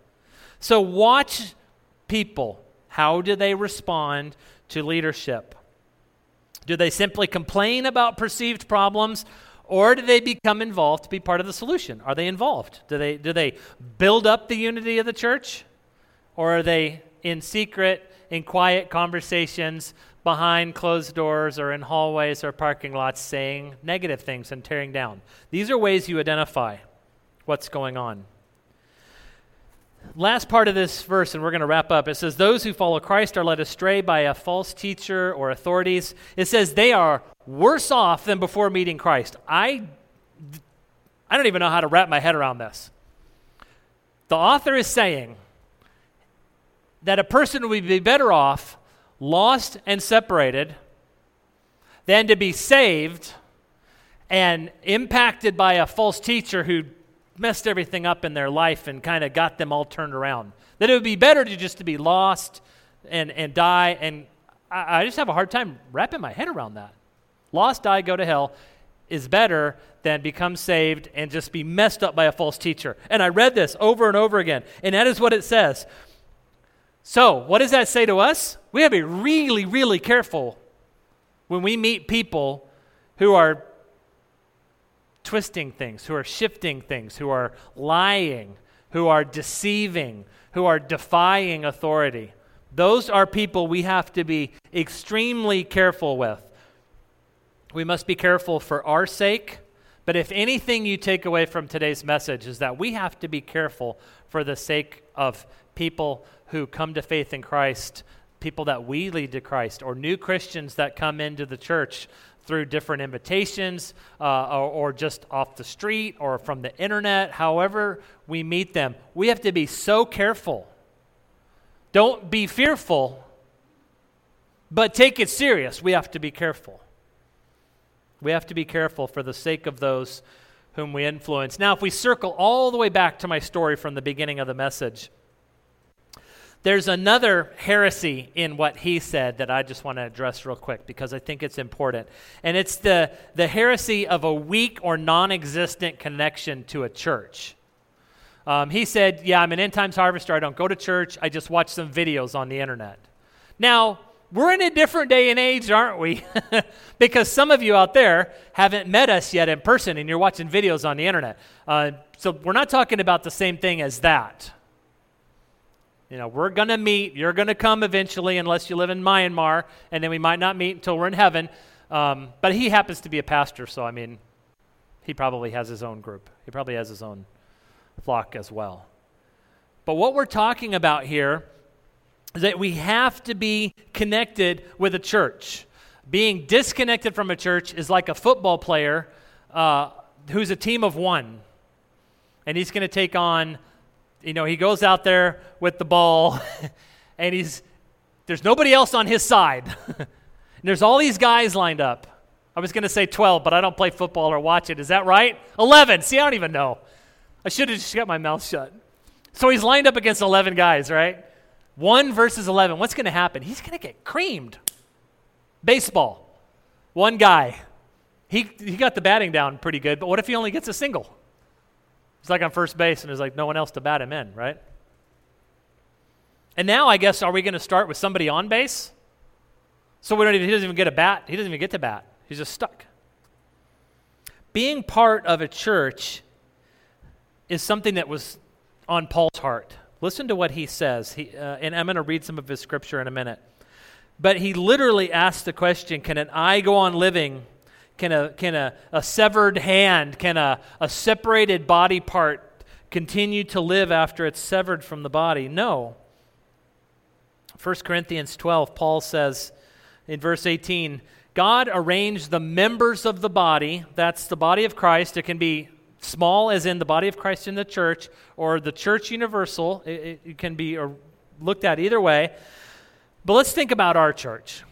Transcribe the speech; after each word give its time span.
So, 0.59 0.81
watch 0.81 1.55
people. 2.09 2.65
How 2.89 3.21
do 3.21 3.37
they 3.37 3.55
respond 3.55 4.37
to 4.71 4.83
leadership? 4.83 5.55
Do 6.67 6.77
they 6.77 6.91
simply 6.91 7.27
complain 7.27 7.87
about 7.87 8.17
perceived 8.17 8.67
problems, 8.67 9.25
or 9.65 9.95
do 9.95 10.03
they 10.03 10.21
become 10.21 10.61
involved 10.61 11.05
to 11.05 11.11
be 11.11 11.21
part 11.21 11.41
of 11.41 11.47
the 11.47 11.53
solution? 11.53 12.01
Are 12.03 12.15
they 12.15 12.27
involved? 12.27 12.81
Do 12.89 12.99
they, 12.99 13.17
do 13.17 13.33
they 13.33 13.57
build 13.99 14.27
up 14.27 14.49
the 14.49 14.57
unity 14.57 14.99
of 14.99 15.07
the 15.07 15.13
church, 15.13 15.65
or 16.37 16.57
are 16.57 16.63
they 16.63 17.03
in 17.23 17.41
secret, 17.43 18.13
in 18.31 18.43
quiet 18.43 18.91
conversations, 18.91 19.95
behind 20.23 20.75
closed 20.75 21.15
doors 21.15 21.59
or 21.59 21.73
in 21.73 21.83
hallways 21.83 22.45
or 22.45 22.53
parking 22.53 22.93
lots 22.93 23.21
saying 23.21 23.75
negative 23.83 24.21
things 24.21 24.53
and 24.53 24.63
tearing 24.63 24.93
down. 24.93 25.23
These 25.51 25.71
are 25.71 25.79
ways 25.79 26.09
you 26.09 26.21
identify 26.21 26.79
what's 27.47 27.69
going 27.69 27.97
on. 27.97 28.25
Last 30.17 30.49
part 30.49 30.67
of 30.67 30.75
this 30.75 31.03
verse, 31.03 31.35
and 31.35 31.43
we're 31.43 31.51
going 31.51 31.61
to 31.61 31.67
wrap 31.67 31.93
up. 31.93 32.09
It 32.09 32.15
says, 32.17 32.37
Those 32.37 32.65
who 32.65 32.73
follow 32.73 33.01
Christ 33.01 33.37
are 33.37 33.45
led 33.45 33.61
astray 33.61 34.01
by 34.01 34.21
a 34.21 34.35
false 34.35 34.73
teacher 34.73 35.33
or 35.33 35.51
authorities. 35.51 36.15
It 36.37 36.49
says 36.49 36.75
they 36.75 36.93
are 36.93 37.23
worse 37.47 37.91
off 37.91 38.25
than 38.25 38.39
before 38.39 38.71
meeting 38.71 38.99
Christ. 38.99 39.37
I, 39.47 39.83
I 41.31 41.37
don't 41.37 41.47
even 41.47 41.61
know 41.61 41.69
how 41.69 41.81
to 41.81 41.87
wrap 41.87 42.09
my 42.09 42.19
head 42.19 42.35
around 42.35 42.59
this. 42.59 42.91
The 44.29 44.37
author 44.37 44.75
is 44.75 44.87
saying 44.87 45.37
that 47.03 47.19
a 47.19 47.25
person 47.25 47.69
would 47.69 47.87
be 47.87 47.99
better 47.99 48.33
off 48.33 48.77
lost 49.21 49.79
and 49.87 50.03
separated 50.03 50.75
than 52.07 52.27
to 52.27 52.37
be 52.37 52.51
saved 52.51 53.35
and 54.29 54.73
impacted 54.83 55.57
by 55.57 55.75
a 55.75 55.87
false 55.87 56.19
teacher 56.19 56.65
who 56.65 56.85
messed 57.37 57.67
everything 57.67 58.07
up 58.07 58.25
in 58.25 58.35
their 58.35 58.51
life 58.51 58.87
and 58.87 59.03
kind 59.03 59.23
of 59.23 59.33
got 59.33 59.59
them 59.59 59.73
all 59.73 59.85
turned 59.85 60.15
around. 60.15 60.53
That 60.79 60.91
it 60.91 60.95
would 60.95 61.05
be 61.05 61.17
better 61.17 61.45
to 61.45 61.57
just 61.57 61.79
to 61.79 61.85
be 61.85 61.99
lost 61.99 62.63
and, 63.09 63.31
and 63.31 63.53
die. 63.55 63.99
And 64.01 64.27
I, 64.71 65.01
I 65.01 65.05
just 65.05 65.17
have 65.17 65.29
a 65.29 65.33
hard 65.33 65.51
time 65.51 65.79
wrapping 65.93 66.21
my 66.21 66.33
head 66.33 66.49
around 66.49 66.75
that. 66.75 66.95
Lost, 67.53 67.83
die, 67.83 68.03
go 68.03 68.17
to 68.17 68.25
hell 68.25 68.53
is 69.09 69.27
better 69.27 69.77
than 70.03 70.23
become 70.23 70.57
saved 70.57 71.11
and 71.15 71.31
just 71.31 71.53
be 71.53 71.65
messed 71.65 72.03
up 72.03 72.15
by 72.15 72.25
a 72.25 72.33
false 72.33 72.57
teacher. 72.57 72.97
And 73.11 73.23
I 73.23 73.29
read 73.29 73.55
this 73.55 73.77
over 73.81 74.07
and 74.07 74.17
over 74.17 74.39
again. 74.39 74.63
And 74.83 74.95
that 74.95 75.07
is 75.07 75.21
what 75.21 75.33
it 75.33 75.45
says. 75.45 75.87
So, 77.03 77.35
what 77.35 77.59
does 77.59 77.71
that 77.71 77.89
say 77.89 78.07
to 78.07 78.19
us? 78.19 78.59
We 78.73 78.83
have 78.83 78.93
to 78.93 78.99
be 78.99 79.03
really, 79.03 79.65
really 79.65 79.99
careful 79.99 80.59
when 81.49 81.63
we 81.63 81.77
meet 81.77 82.07
people 82.07 82.69
who 83.17 83.35
are 83.35 83.65
twisting 85.25 85.73
things, 85.73 86.07
who 86.07 86.15
are 86.15 86.25
shifting 86.25 86.81
things, 86.81 87.17
who 87.17 87.29
are 87.31 87.53
lying, 87.75 88.57
who 88.91 89.09
are 89.09 89.25
deceiving, 89.25 90.25
who 90.53 90.65
are 90.65 90.79
defying 90.79 91.65
authority. 91.65 92.33
Those 92.75 93.11
are 93.11 93.27
people 93.27 93.67
we 93.67 93.83
have 93.83 94.13
to 94.13 94.25
be 94.25 94.53
extremely 94.73 95.65
careful 95.65 96.17
with. 96.17 96.43
We 97.73 97.85
must 97.85 98.07
be 98.07 98.15
careful 98.15 98.61
for 98.61 98.87
our 98.87 99.07
sake. 99.07 99.59
But 100.05 100.17
if 100.17 100.33
anything 100.33 100.87
you 100.87 100.97
take 100.97 101.25
away 101.25 101.47
from 101.47 101.69
today's 101.69 102.05
message 102.05 102.47
is 102.47 102.59
that 102.59 102.79
we 102.79 102.95
have 102.95 103.19
to 103.21 103.29
be 103.29 103.41
careful 103.41 103.99
for 104.29 104.43
the 104.43 104.57
sake 104.57 105.03
of 105.15 105.47
people 105.75 106.25
who 106.51 106.67
come 106.67 106.95
to 106.95 107.03
faith 107.03 107.33
in 107.33 107.43
Christ, 107.43 108.03
people 108.41 108.65
that 108.67 108.85
we 108.85 109.11
lead 109.11 109.33
to 109.33 109.41
Christ, 109.41 109.83
or 109.83 109.95
new 109.95 110.17
Christians 110.17 110.75
that 110.77 110.97
come 110.97 111.21
into 111.21 111.47
the 111.47 111.57
church 111.57 112.09
through 112.45 112.65
different 112.65 113.03
invitations 113.03 113.95
uh, 114.21 114.49
or, 114.49 114.71
or, 114.71 114.93
just 114.93 115.25
off 115.31 115.57
the 115.57 115.65
street 115.65 116.17
or 116.19 116.39
from 116.39 116.63
the 116.63 116.77
internet, 116.79 117.31
however 117.31 118.03
we 118.27 118.43
meet 118.43 118.73
them, 118.73 118.95
we 119.15 119.29
have 119.29 119.41
to 119.43 119.53
be 119.53 119.67
so 119.67 120.05
careful. 120.05 120.67
Don't 121.93 122.31
be 122.31 122.47
fearful, 122.47 123.25
but 124.71 124.95
take 124.95 125.21
it 125.21 125.29
serious. 125.29 125.83
We 125.83 125.93
have 125.93 126.11
to 126.13 126.19
be 126.19 126.31
careful. 126.31 126.81
We 128.21 128.33
have 128.33 128.47
to 128.47 128.55
be 128.55 128.65
careful 128.65 129.07
for 129.07 129.23
the 129.23 129.35
sake 129.35 129.67
of 129.67 129.81
those 129.81 130.23
whom 130.75 130.93
we 130.93 131.05
influence. 131.05 131.59
Now, 131.59 131.75
if 131.75 131.83
we 131.83 131.91
circle 131.91 132.31
all 132.31 132.71
the 132.71 132.79
way 132.79 132.89
back 132.89 133.19
to 133.21 133.29
my 133.29 133.39
story 133.39 133.77
from 133.77 133.95
the 133.95 134.03
beginning 134.03 134.41
of 134.41 134.47
the 134.47 134.55
message, 134.55 135.11
there's 136.63 136.89
another 136.89 137.53
heresy 137.57 138.31
in 138.35 138.57
what 138.59 138.77
he 138.77 138.99
said 138.99 139.39
that 139.39 139.51
I 139.51 139.63
just 139.63 139.83
want 139.83 139.97
to 139.97 140.03
address 140.03 140.45
real 140.45 140.57
quick 140.57 140.87
because 140.87 141.15
I 141.15 141.19
think 141.19 141.43
it's 141.43 141.57
important. 141.57 142.07
And 142.43 142.57
it's 142.57 142.77
the, 142.77 143.13
the 143.35 143.47
heresy 143.47 144.07
of 144.07 144.25
a 144.25 144.35
weak 144.35 144.79
or 144.83 144.99
non 144.99 145.33
existent 145.33 145.99
connection 145.99 146.65
to 146.65 146.85
a 146.85 146.89
church. 146.91 147.57
Um, 148.47 148.69
he 148.69 148.85
said, 148.85 149.23
Yeah, 149.25 149.41
I'm 149.41 149.53
an 149.53 149.61
end 149.61 149.73
times 149.73 149.97
harvester. 149.97 150.35
I 150.35 150.41
don't 150.41 150.57
go 150.57 150.69
to 150.69 150.77
church. 150.77 151.17
I 151.23 151.31
just 151.31 151.49
watch 151.49 151.71
some 151.71 151.91
videos 151.91 152.35
on 152.39 152.51
the 152.51 152.61
internet. 152.61 152.99
Now, 153.59 154.01
we're 154.33 154.53
in 154.53 154.63
a 154.63 154.71
different 154.71 155.09
day 155.09 155.31
and 155.31 155.39
age, 155.39 155.71
aren't 155.71 155.99
we? 155.99 156.25
because 156.99 157.31
some 157.31 157.51
of 157.51 157.63
you 157.63 157.75
out 157.75 157.95
there 157.95 158.33
haven't 158.53 158.87
met 158.87 159.09
us 159.09 159.33
yet 159.35 159.49
in 159.49 159.61
person 159.61 159.97
and 159.97 160.09
you're 160.09 160.19
watching 160.19 160.49
videos 160.49 160.89
on 160.89 160.99
the 160.99 161.07
internet. 161.07 161.39
Uh, 161.67 161.93
so 162.19 162.33
we're 162.33 162.53
not 162.53 162.69
talking 162.69 163.01
about 163.01 163.23
the 163.23 163.31
same 163.31 163.57
thing 163.57 163.81
as 163.81 164.01
that. 164.01 164.53
You 166.11 166.19
know, 166.19 166.27
we're 166.27 166.51
going 166.51 166.69
to 166.69 166.77
meet. 166.77 167.15
You're 167.15 167.33
going 167.33 167.47
to 167.47 167.55
come 167.55 167.85
eventually, 167.85 168.37
unless 168.39 168.69
you 168.69 168.75
live 168.75 168.91
in 168.91 169.01
Myanmar, 169.01 169.63
and 169.93 170.03
then 170.03 170.11
we 170.11 170.19
might 170.19 170.41
not 170.41 170.57
meet 170.57 170.75
until 170.75 170.99
we're 170.99 171.07
in 171.07 171.13
heaven. 171.13 171.49
Um, 171.89 172.31
but 172.41 172.53
he 172.53 172.69
happens 172.69 173.01
to 173.03 173.09
be 173.09 173.19
a 173.19 173.23
pastor, 173.23 173.69
so 173.69 173.85
I 173.85 173.93
mean, 173.93 174.19
he 175.05 175.15
probably 175.15 175.53
has 175.53 175.69
his 175.69 175.85
own 175.85 176.01
group. 176.01 176.29
He 176.45 176.51
probably 176.51 176.75
has 176.75 176.89
his 176.89 177.01
own 177.01 177.27
flock 178.03 178.35
as 178.35 178.51
well. 178.51 178.87
But 179.85 179.95
what 179.95 180.15
we're 180.15 180.27
talking 180.27 180.75
about 180.75 181.05
here 181.05 181.45
is 182.35 182.43
that 182.43 182.59
we 182.59 182.73
have 182.73 183.23
to 183.25 183.35
be 183.35 183.75
connected 183.93 184.65
with 184.79 184.97
a 184.97 184.99
church. 184.99 185.65
Being 186.11 186.45
disconnected 186.47 187.15
from 187.15 187.31
a 187.31 187.37
church 187.37 187.73
is 187.73 187.89
like 187.89 188.09
a 188.09 188.17
football 188.17 188.59
player 188.59 189.09
uh, 189.53 189.91
who's 190.31 190.51
a 190.51 190.57
team 190.57 190.83
of 190.83 190.97
one, 190.97 191.41
and 192.47 192.57
he's 192.57 192.73
going 192.73 192.83
to 192.83 192.89
take 192.89 193.15
on 193.15 193.59
you 194.23 194.35
know, 194.35 194.45
he 194.45 194.57
goes 194.57 194.83
out 194.83 195.05
there 195.05 195.41
with 195.61 195.79
the 195.79 195.85
ball 195.85 196.41
and 197.19 197.35
he's 197.35 197.63
there's 198.27 198.45
nobody 198.45 198.73
else 198.73 198.95
on 198.95 199.07
his 199.07 199.25
side. 199.25 199.75
there's 200.63 200.83
all 200.83 200.99
these 200.99 201.19
guys 201.19 201.57
lined 201.57 201.81
up. 201.81 202.07
I 202.55 202.61
was 202.61 202.71
going 202.71 202.83
to 202.83 202.89
say 202.89 203.07
12, 203.07 203.43
but 203.43 203.53
I 203.53 203.61
don't 203.61 203.77
play 203.77 203.91
football 203.91 204.33
or 204.33 204.39
watch 204.39 204.71
it. 204.71 204.79
Is 204.79 204.89
that 204.89 205.05
right? 205.05 205.37
11. 205.59 206.03
See, 206.03 206.19
I 206.19 206.25
don't 206.25 206.35
even 206.35 206.53
know. 206.53 206.79
I 207.45 207.49
should 207.49 207.69
have 207.69 207.79
just 207.79 207.95
got 207.95 208.07
my 208.07 208.19
mouth 208.19 208.45
shut. 208.45 208.73
So 209.33 209.49
he's 209.49 209.65
lined 209.65 209.87
up 209.87 209.97
against 209.97 210.23
11 210.23 210.55
guys, 210.55 210.91
right? 210.91 211.25
1 211.77 212.13
versus 212.13 212.47
11. 212.47 212.79
What's 212.79 212.95
going 212.95 213.07
to 213.07 213.11
happen? 213.11 213.43
He's 213.43 213.61
going 213.61 213.73
to 213.73 213.79
get 213.79 214.05
creamed. 214.05 214.59
Baseball. 215.65 216.29
One 216.93 217.17
guy. 217.17 217.61
He, 218.29 218.49
he 218.59 218.77
got 218.77 218.95
the 218.95 219.01
batting 219.01 219.33
down 219.33 219.59
pretty 219.59 219.81
good, 219.81 219.99
but 219.99 220.07
what 220.07 220.19
if 220.21 220.27
he 220.27 220.37
only 220.37 220.51
gets 220.53 220.69
a 220.69 220.73
single? 220.73 221.17
He's 222.21 222.31
like 222.31 222.43
on 222.43 222.51
first 222.51 222.77
base, 222.77 223.03
and 223.03 223.09
there's 223.09 223.21
like 223.21 223.37
no 223.37 223.47
one 223.47 223.57
else 223.57 223.71
to 223.73 223.81
bat 223.81 224.03
him 224.03 224.13
in, 224.13 224.35
right? 224.35 224.61
And 226.57 226.67
now, 226.67 226.89
I 226.89 226.97
guess, 226.97 227.23
are 227.23 227.33
we 227.33 227.43
going 227.43 227.55
to 227.55 227.61
start 227.61 227.89
with 227.89 227.97
somebody 227.97 228.29
on 228.29 228.49
base? 228.49 228.91
So 230.01 230.17
we 230.17 230.25
don't 230.25 230.35
even, 230.35 230.47
he 230.47 230.53
doesn't 230.53 230.65
even 230.65 230.77
get 230.77 230.89
a 230.89 230.93
bat. 230.93 231.25
He 231.27 231.37
doesn't 231.37 231.51
even 231.51 231.61
get 231.61 231.71
to 231.71 231.79
bat. 231.79 232.05
He's 232.29 232.39
just 232.39 232.53
stuck. 232.53 232.85
Being 234.53 234.83
part 234.83 235.25
of 235.27 235.41
a 235.41 235.49
church 235.49 236.23
is 237.49 237.63
something 237.63 237.95
that 237.95 238.09
was 238.09 238.39
on 238.89 239.07
Paul's 239.07 239.39
heart. 239.39 239.75
Listen 240.01 240.29
to 240.29 240.37
what 240.37 240.53
he 240.53 240.67
says. 240.67 241.13
He, 241.13 241.37
uh, 241.37 241.57
and 241.61 241.75
I'm 241.75 241.87
going 241.87 241.97
to 241.97 242.03
read 242.03 242.25
some 242.25 242.39
of 242.39 242.49
his 242.49 242.61
scripture 242.61 243.01
in 243.01 243.07
a 243.07 243.11
minute. 243.11 243.39
But 244.19 244.37
he 244.39 244.55
literally 244.55 245.13
asks 245.13 245.43
the 245.43 245.53
question 245.53 246.01
Can 246.01 246.19
an 246.19 246.31
eye 246.31 246.61
go 246.61 246.75
on 246.75 246.95
living? 246.95 247.43
Can 248.01 248.13
a, 248.13 248.31
can 248.31 248.55
a, 248.55 248.73
a 248.93 249.03
severed 249.03 249.59
hand, 249.59 250.19
can 250.19 250.39
a, 250.39 250.59
a 250.81 250.89
separated 250.89 251.67
body 251.67 252.01
part 252.01 252.65
continue 252.91 253.45
to 253.45 253.61
live 253.61 253.93
after 253.93 254.25
it's 254.25 254.41
severed 254.41 254.83
from 254.83 255.03
the 255.03 255.11
body? 255.11 255.49
No. 255.49 255.97
1 257.63 257.75
Corinthians 257.85 258.39
12, 258.39 258.75
Paul 258.75 259.03
says 259.03 259.53
in 260.09 260.19
verse 260.19 260.47
18, 260.47 261.03
God 261.35 261.69
arranged 261.71 262.31
the 262.31 262.41
members 262.41 263.05
of 263.05 263.21
the 263.21 263.29
body, 263.29 263.85
that's 263.97 264.29
the 264.29 264.37
body 264.37 264.65
of 264.65 264.75
Christ. 264.75 265.19
It 265.19 265.25
can 265.25 265.37
be 265.37 265.69
small, 266.01 266.51
as 266.51 266.65
in 266.65 266.79
the 266.79 266.87
body 266.87 267.07
of 267.07 267.19
Christ 267.19 267.49
in 267.49 267.55
the 267.55 267.67
church, 267.67 268.09
or 268.39 268.61
the 268.61 268.73
church 268.73 269.11
universal. 269.11 269.83
It, 269.85 270.23
it 270.25 270.39
can 270.39 270.55
be 270.55 270.79
looked 271.39 271.65
at 271.65 271.79
either 271.79 272.01
way. 272.01 272.31
But 273.27 273.35
let's 273.35 273.53
think 273.53 273.71
about 273.71 273.99
our 273.99 274.15
church. 274.15 274.63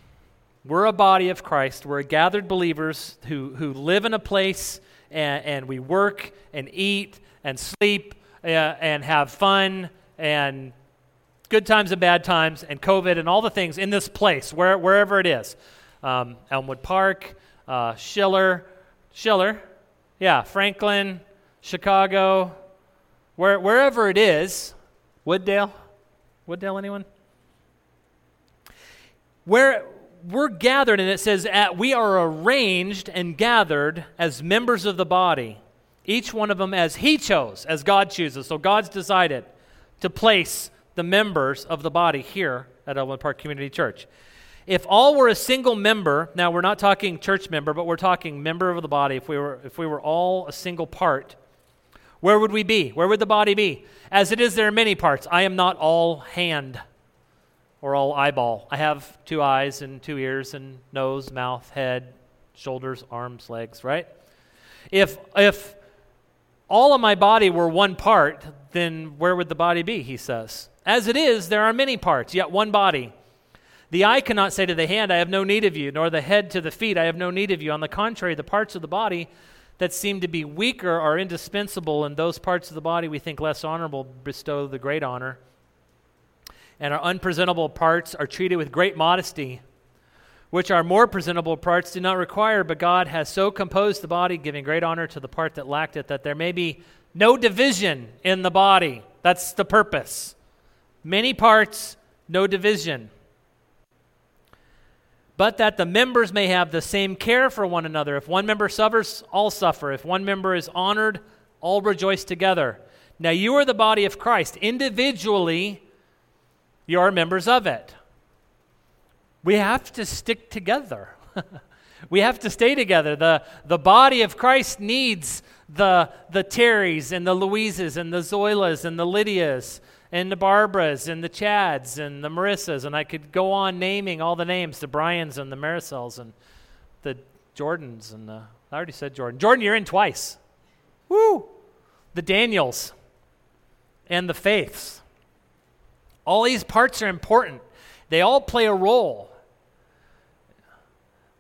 We're 0.69 0.85
a 0.85 0.93
body 0.93 1.31
of 1.31 1.43
Christ. 1.43 1.87
We're 1.87 2.01
a 2.01 2.05
gathered 2.05 2.47
believers 2.47 3.17
who, 3.27 3.55
who 3.55 3.73
live 3.73 4.05
in 4.05 4.13
a 4.13 4.19
place 4.19 4.83
and, 5.11 5.43
and 5.47 5.67
we 5.67 5.79
work 5.79 6.31
and 6.53 6.69
eat 6.71 7.19
and 7.43 7.59
sleep 7.59 8.15
uh, 8.45 8.49
and 8.49 9.03
have 9.03 9.31
fun 9.31 9.89
and 10.19 10.75
good 11.49 11.65
times 11.65 11.91
and 11.91 11.99
bad 11.99 12.23
times 12.23 12.65
and 12.65 12.83
COVID 12.83 13.19
and 13.19 13.31
all 13.31 13.41
the 13.41 13.49
things 13.49 13.79
in 13.79 13.89
this 13.89 14.09
place, 14.11 14.53
where, 14.53 14.77
wherever 14.77 15.19
it 15.19 15.27
is. 15.27 15.57
Um, 16.03 16.37
Elmwood 16.51 16.83
Park, 16.83 17.35
uh, 17.67 17.95
Schiller, 17.95 18.67
Schiller, 19.15 19.63
yeah, 20.21 20.43
Franklin, 20.43 21.23
Chicago, 21.63 22.55
where, 23.37 23.59
wherever 23.59 24.11
it 24.11 24.19
is. 24.19 24.75
Wood 25.25 25.47
Dale? 25.47 25.73
Wooddale, 26.47 26.77
anyone? 26.77 27.07
Where 29.47 29.87
we're 30.25 30.49
gathered, 30.49 31.01
and 31.01 31.09
it 31.09 31.21
says, 31.21 31.47
at, 31.47 31.77
we 31.77 31.93
are 31.93 32.25
arranged 32.25 33.09
and 33.09 33.37
gathered 33.37 34.05
as 34.19 34.43
members 34.43 34.85
of 34.85 34.97
the 34.97 35.07
body, 35.07 35.59
each 36.05 36.33
one 36.33 36.51
of 36.51 36.59
them 36.59 36.75
as 36.75 36.97
He 36.97 37.19
chose, 37.19 37.65
as 37.65 37.83
God 37.83 38.11
chooses. 38.11 38.47
So 38.47 38.59
God's 38.59 38.89
decided 38.89 39.45
to 40.01 40.11
place 40.11 40.71
the 40.95 41.03
members 41.03 41.65
of 41.65 41.83
the 41.83 41.91
body 41.91 42.21
here 42.23 42.67
at 42.87 42.97
Elmwood 42.97 43.21
Park 43.21 43.39
Community 43.39 43.71
Church. 43.71 44.07
If 44.67 44.85
all 44.89 45.15
were 45.17 45.29
a 45.29 45.35
single 45.35 45.75
member, 45.75 46.31
now 46.35 46.51
we're 46.51 46.61
not 46.61 46.79
talking 46.79 47.19
church 47.19 47.49
member, 47.49 47.73
but 47.73 47.87
we're 47.87 47.97
talking 47.97 48.43
member 48.43 48.71
of 48.71 48.83
the 48.83 48.89
body, 48.89 49.17
if 49.17 49.29
we 49.29 49.39
were, 49.39 49.61
if 49.65 49.79
we 49.79 49.87
were 49.87 50.01
all 50.01 50.47
a 50.47 50.53
single 50.53 50.87
part, 50.87 51.37
where 52.21 52.39
would 52.39 52.53
we 52.53 52.65
be? 52.65 52.91
Where 52.91 53.09
would 53.09 53.21
the 53.21 53.27
body 53.27 53.55
be? 53.55 53.85
As 54.11 54.33
it 54.33 54.41
is, 54.41 54.55
there 54.55 54.69
are 54.69 54.73
many 54.73 54.95
parts. 54.95 55.27
I 55.31 55.43
am 55.43 55.57
not 55.57 55.77
all 55.77 56.21
hand 56.21 56.81
or 57.81 57.95
all 57.95 58.13
eyeball. 58.13 58.67
I 58.71 58.77
have 58.77 59.25
two 59.25 59.43
eyes 59.43 59.83
and 59.83 60.03
two 60.03 60.19
ears 60.19 60.55
and 60.55 60.79
nose, 60.93 61.31
mouth, 61.31 61.69
head, 61.71 62.15
shoulders, 62.55 63.05
arms, 63.11 63.49
legs, 63.49 63.85
right? 63.85 64.07
If, 64.91 65.19
if 65.37 65.75
all 66.69 66.95
of 66.95 67.01
my 67.01 67.15
body 67.15 67.51
were 67.51 67.69
one 67.69 67.95
part, 67.95 68.45
then 68.73 69.19
where 69.19 69.37
would 69.37 69.49
the 69.49 69.55
body 69.55 69.83
be, 69.83 70.03
he 70.03 70.17
says? 70.17 70.69
As 70.85 71.07
it 71.07 71.17
is, 71.17 71.49
there 71.49 71.63
are 71.63 71.73
many 71.73 71.97
parts, 71.97 72.35
yet 72.35 72.51
one 72.51 72.71
body. 72.71 73.13
The 73.91 74.05
eye 74.05 74.21
cannot 74.21 74.53
say 74.53 74.67
to 74.67 74.75
the 74.75 74.87
hand, 74.87 75.13
I 75.13 75.17
have 75.17 75.31
no 75.31 75.45
need 75.45 75.65
of 75.65 75.77
you, 75.77 75.91
nor 75.93 76.11
the 76.11 76.21
head 76.21 76.51
to 76.51 76.61
the 76.61 76.71
feet, 76.71 76.99
I 76.99 77.05
have 77.05 77.17
no 77.17 77.31
need 77.31 77.51
of 77.51 77.63
you. 77.63 77.73
On 77.73 77.81
the 77.81 77.89
contrary, 77.89 78.35
the 78.35 78.45
parts 78.45 78.75
of 78.75 78.83
the 78.83 78.89
body 78.89 79.29
that 79.79 79.95
seem 79.95 80.21
to 80.21 80.29
be 80.29 80.45
weaker 80.45 80.91
are 80.91 81.19
indispensable, 81.19 82.05
and 82.05 82.17
those 82.17 82.39
parts 82.39 82.69
of 82.69 82.75
the 82.75 82.81
body 82.81 83.09
we 83.09 83.19
think 83.19 83.41
less 83.41 83.65
honorable 83.65 84.05
bestow 84.05 84.67
the 84.67 84.79
great 84.79 85.03
honor. 85.03 85.39
And 86.81 86.95
our 86.95 87.03
unpresentable 87.03 87.69
parts 87.69 88.15
are 88.15 88.27
treated 88.27 88.57
with 88.57 88.71
great 88.71 88.97
modesty, 88.97 89.61
which 90.51 90.71
our 90.71 90.85
more 90.85 91.07
presentable 91.07 91.57
parts 91.57 91.93
do 91.93 92.01
not 92.01 92.17
require, 92.17 92.65
but 92.65 92.79
God 92.79 93.09
has 93.09 93.29
so 93.29 93.51
composed 93.51 94.03
the 94.03 94.09
body, 94.09 94.37
giving 94.37 94.65
great 94.65 94.83
honor 94.83 95.07
to 95.09 95.21
the 95.21 95.29
part 95.29 95.55
that 95.57 95.69
lacked 95.69 95.97
it, 95.97 96.09
that 96.09 96.23
there 96.23 96.35
may 96.35 96.53
be 96.53 96.81
no 97.15 97.37
division 97.37 98.09
in 98.23 98.43
the 98.43 98.51
body. 98.51 99.03
That's 99.23 99.53
the 99.53 99.65
purpose. 99.65 100.35
Many 101.03 101.35
parts, 101.35 101.97
no 102.29 102.47
division 102.47 103.11
but 105.39 105.57
that 105.59 105.77
the 105.77 105.87
members 105.87 106.33
may 106.33 106.49
have 106.49 106.73
the 106.73 106.83
same 106.83 107.15
care 107.15 107.49
for 107.49 107.65
one 107.65 107.87
another. 107.87 108.17
If 108.17 108.27
one 108.27 108.45
member 108.45 108.69
suffers, 108.69 109.23
all 109.33 109.53
suffer. 109.53 109.93
If 109.93 110.05
one 110.05 110.25
member 110.25 110.57
is 110.57 110.69
honored, 110.75 111.21
all 111.61 111.81
rejoice 111.81 112.25
together. 112.25 112.81
Now 113.21 113.31
you 113.31 113.55
are 113.55 113.65
the 113.65 113.73
body 113.73 114.05
of 114.05 114.19
Christ. 114.19 114.57
Individually, 114.57 115.81
you 116.89 116.99
are 116.99 117.13
members 117.13 117.47
of 117.47 117.67
it. 117.67 117.95
We 119.45 119.55
have 119.55 119.93
to 119.93 120.05
stick 120.05 120.51
together. 120.51 121.11
we 122.11 122.21
have 122.21 122.41
to 122.41 122.51
stay 122.51 122.75
together. 122.75 123.15
The, 123.15 123.45
the 123.67 123.79
body 123.79 124.23
of 124.23 124.37
Christ 124.37 124.81
needs 124.81 125.43
the, 125.69 126.11
the 126.33 126.43
Terrys 126.43 127.13
and 127.13 127.27
the 127.27 127.35
Louises 127.35 127.97
and 127.99 128.13
the 128.13 128.19
Zoilas 128.19 128.85
and 128.87 128.99
the 128.99 129.07
Lydias 129.07 129.81
and 130.11 130.33
the 130.33 130.37
Barbaras 130.37 131.09
and 131.09 131.23
the 131.23 131.29
Chads 131.29 131.99
and 131.99 132.25
the 132.25 132.31
Marissas, 132.31 132.87
and 132.87 132.97
I 132.97 133.05
could 133.05 133.31
go 133.33 133.53
on 133.53 133.79
naming 133.79 134.23
all 134.23 134.35
the 134.35 134.47
names, 134.47 134.79
the 134.79 134.87
Bryans 134.87 135.37
and 135.37 135.53
the 135.53 135.57
Maricels 135.57 136.19
and 136.19 136.33
the 137.03 137.19
Jordans 137.55 138.15
and 138.15 138.27
the, 138.27 138.43
I 138.73 138.77
already 138.77 138.93
said 138.93 139.15
Jordan. 139.15 139.39
Jordan, 139.39 139.63
you're 139.63 139.75
in 139.75 139.85
twice. 139.85 140.39
Woo! 141.11 141.49
The 142.15 142.23
Daniels 142.23 142.95
and 144.09 144.27
the 144.29 144.35
Faiths. 144.35 145.03
All 146.29 146.43
these 146.43 146.63
parts 146.63 147.01
are 147.01 147.09
important. 147.09 147.63
They 148.11 148.21
all 148.21 148.43
play 148.43 148.67
a 148.67 148.75
role. 148.75 149.33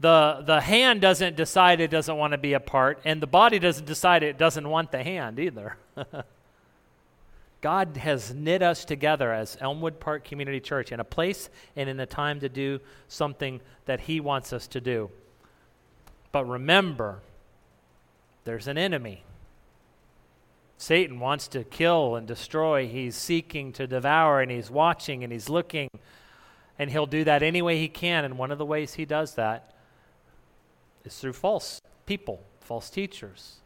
The, 0.00 0.42
the 0.46 0.62
hand 0.62 1.02
doesn't 1.02 1.36
decide 1.36 1.82
it 1.82 1.90
doesn't 1.90 2.16
want 2.16 2.32
to 2.32 2.38
be 2.38 2.54
a 2.54 2.60
part, 2.60 2.98
and 3.04 3.20
the 3.20 3.26
body 3.26 3.58
doesn't 3.58 3.84
decide 3.84 4.22
it 4.22 4.38
doesn't 4.38 4.66
want 4.66 4.90
the 4.90 5.02
hand 5.02 5.38
either. 5.40 5.76
God 7.60 7.98
has 7.98 8.32
knit 8.32 8.62
us 8.62 8.86
together 8.86 9.30
as 9.30 9.58
Elmwood 9.60 10.00
Park 10.00 10.24
Community 10.24 10.58
Church 10.58 10.90
in 10.90 11.00
a 11.00 11.04
place 11.04 11.50
and 11.76 11.90
in 11.90 12.00
a 12.00 12.06
time 12.06 12.40
to 12.40 12.48
do 12.48 12.80
something 13.08 13.60
that 13.84 14.00
He 14.00 14.20
wants 14.20 14.54
us 14.54 14.66
to 14.68 14.80
do. 14.80 15.10
But 16.32 16.46
remember, 16.46 17.20
there's 18.44 18.66
an 18.66 18.78
enemy. 18.78 19.22
Satan 20.78 21.18
wants 21.18 21.48
to 21.48 21.64
kill 21.64 22.14
and 22.14 22.26
destroy. 22.26 22.86
He's 22.86 23.16
seeking 23.16 23.72
to 23.72 23.86
devour, 23.88 24.40
and 24.40 24.48
he's 24.50 24.70
watching 24.70 25.24
and 25.24 25.32
he's 25.32 25.48
looking. 25.48 25.90
And 26.78 26.90
he'll 26.90 27.06
do 27.06 27.24
that 27.24 27.42
any 27.42 27.60
way 27.60 27.76
he 27.76 27.88
can. 27.88 28.24
And 28.24 28.38
one 28.38 28.52
of 28.52 28.58
the 28.58 28.64
ways 28.64 28.94
he 28.94 29.04
does 29.04 29.34
that 29.34 29.74
is 31.04 31.18
through 31.18 31.32
false 31.32 31.80
people, 32.06 32.44
false 32.60 32.88
teachers, 32.88 33.56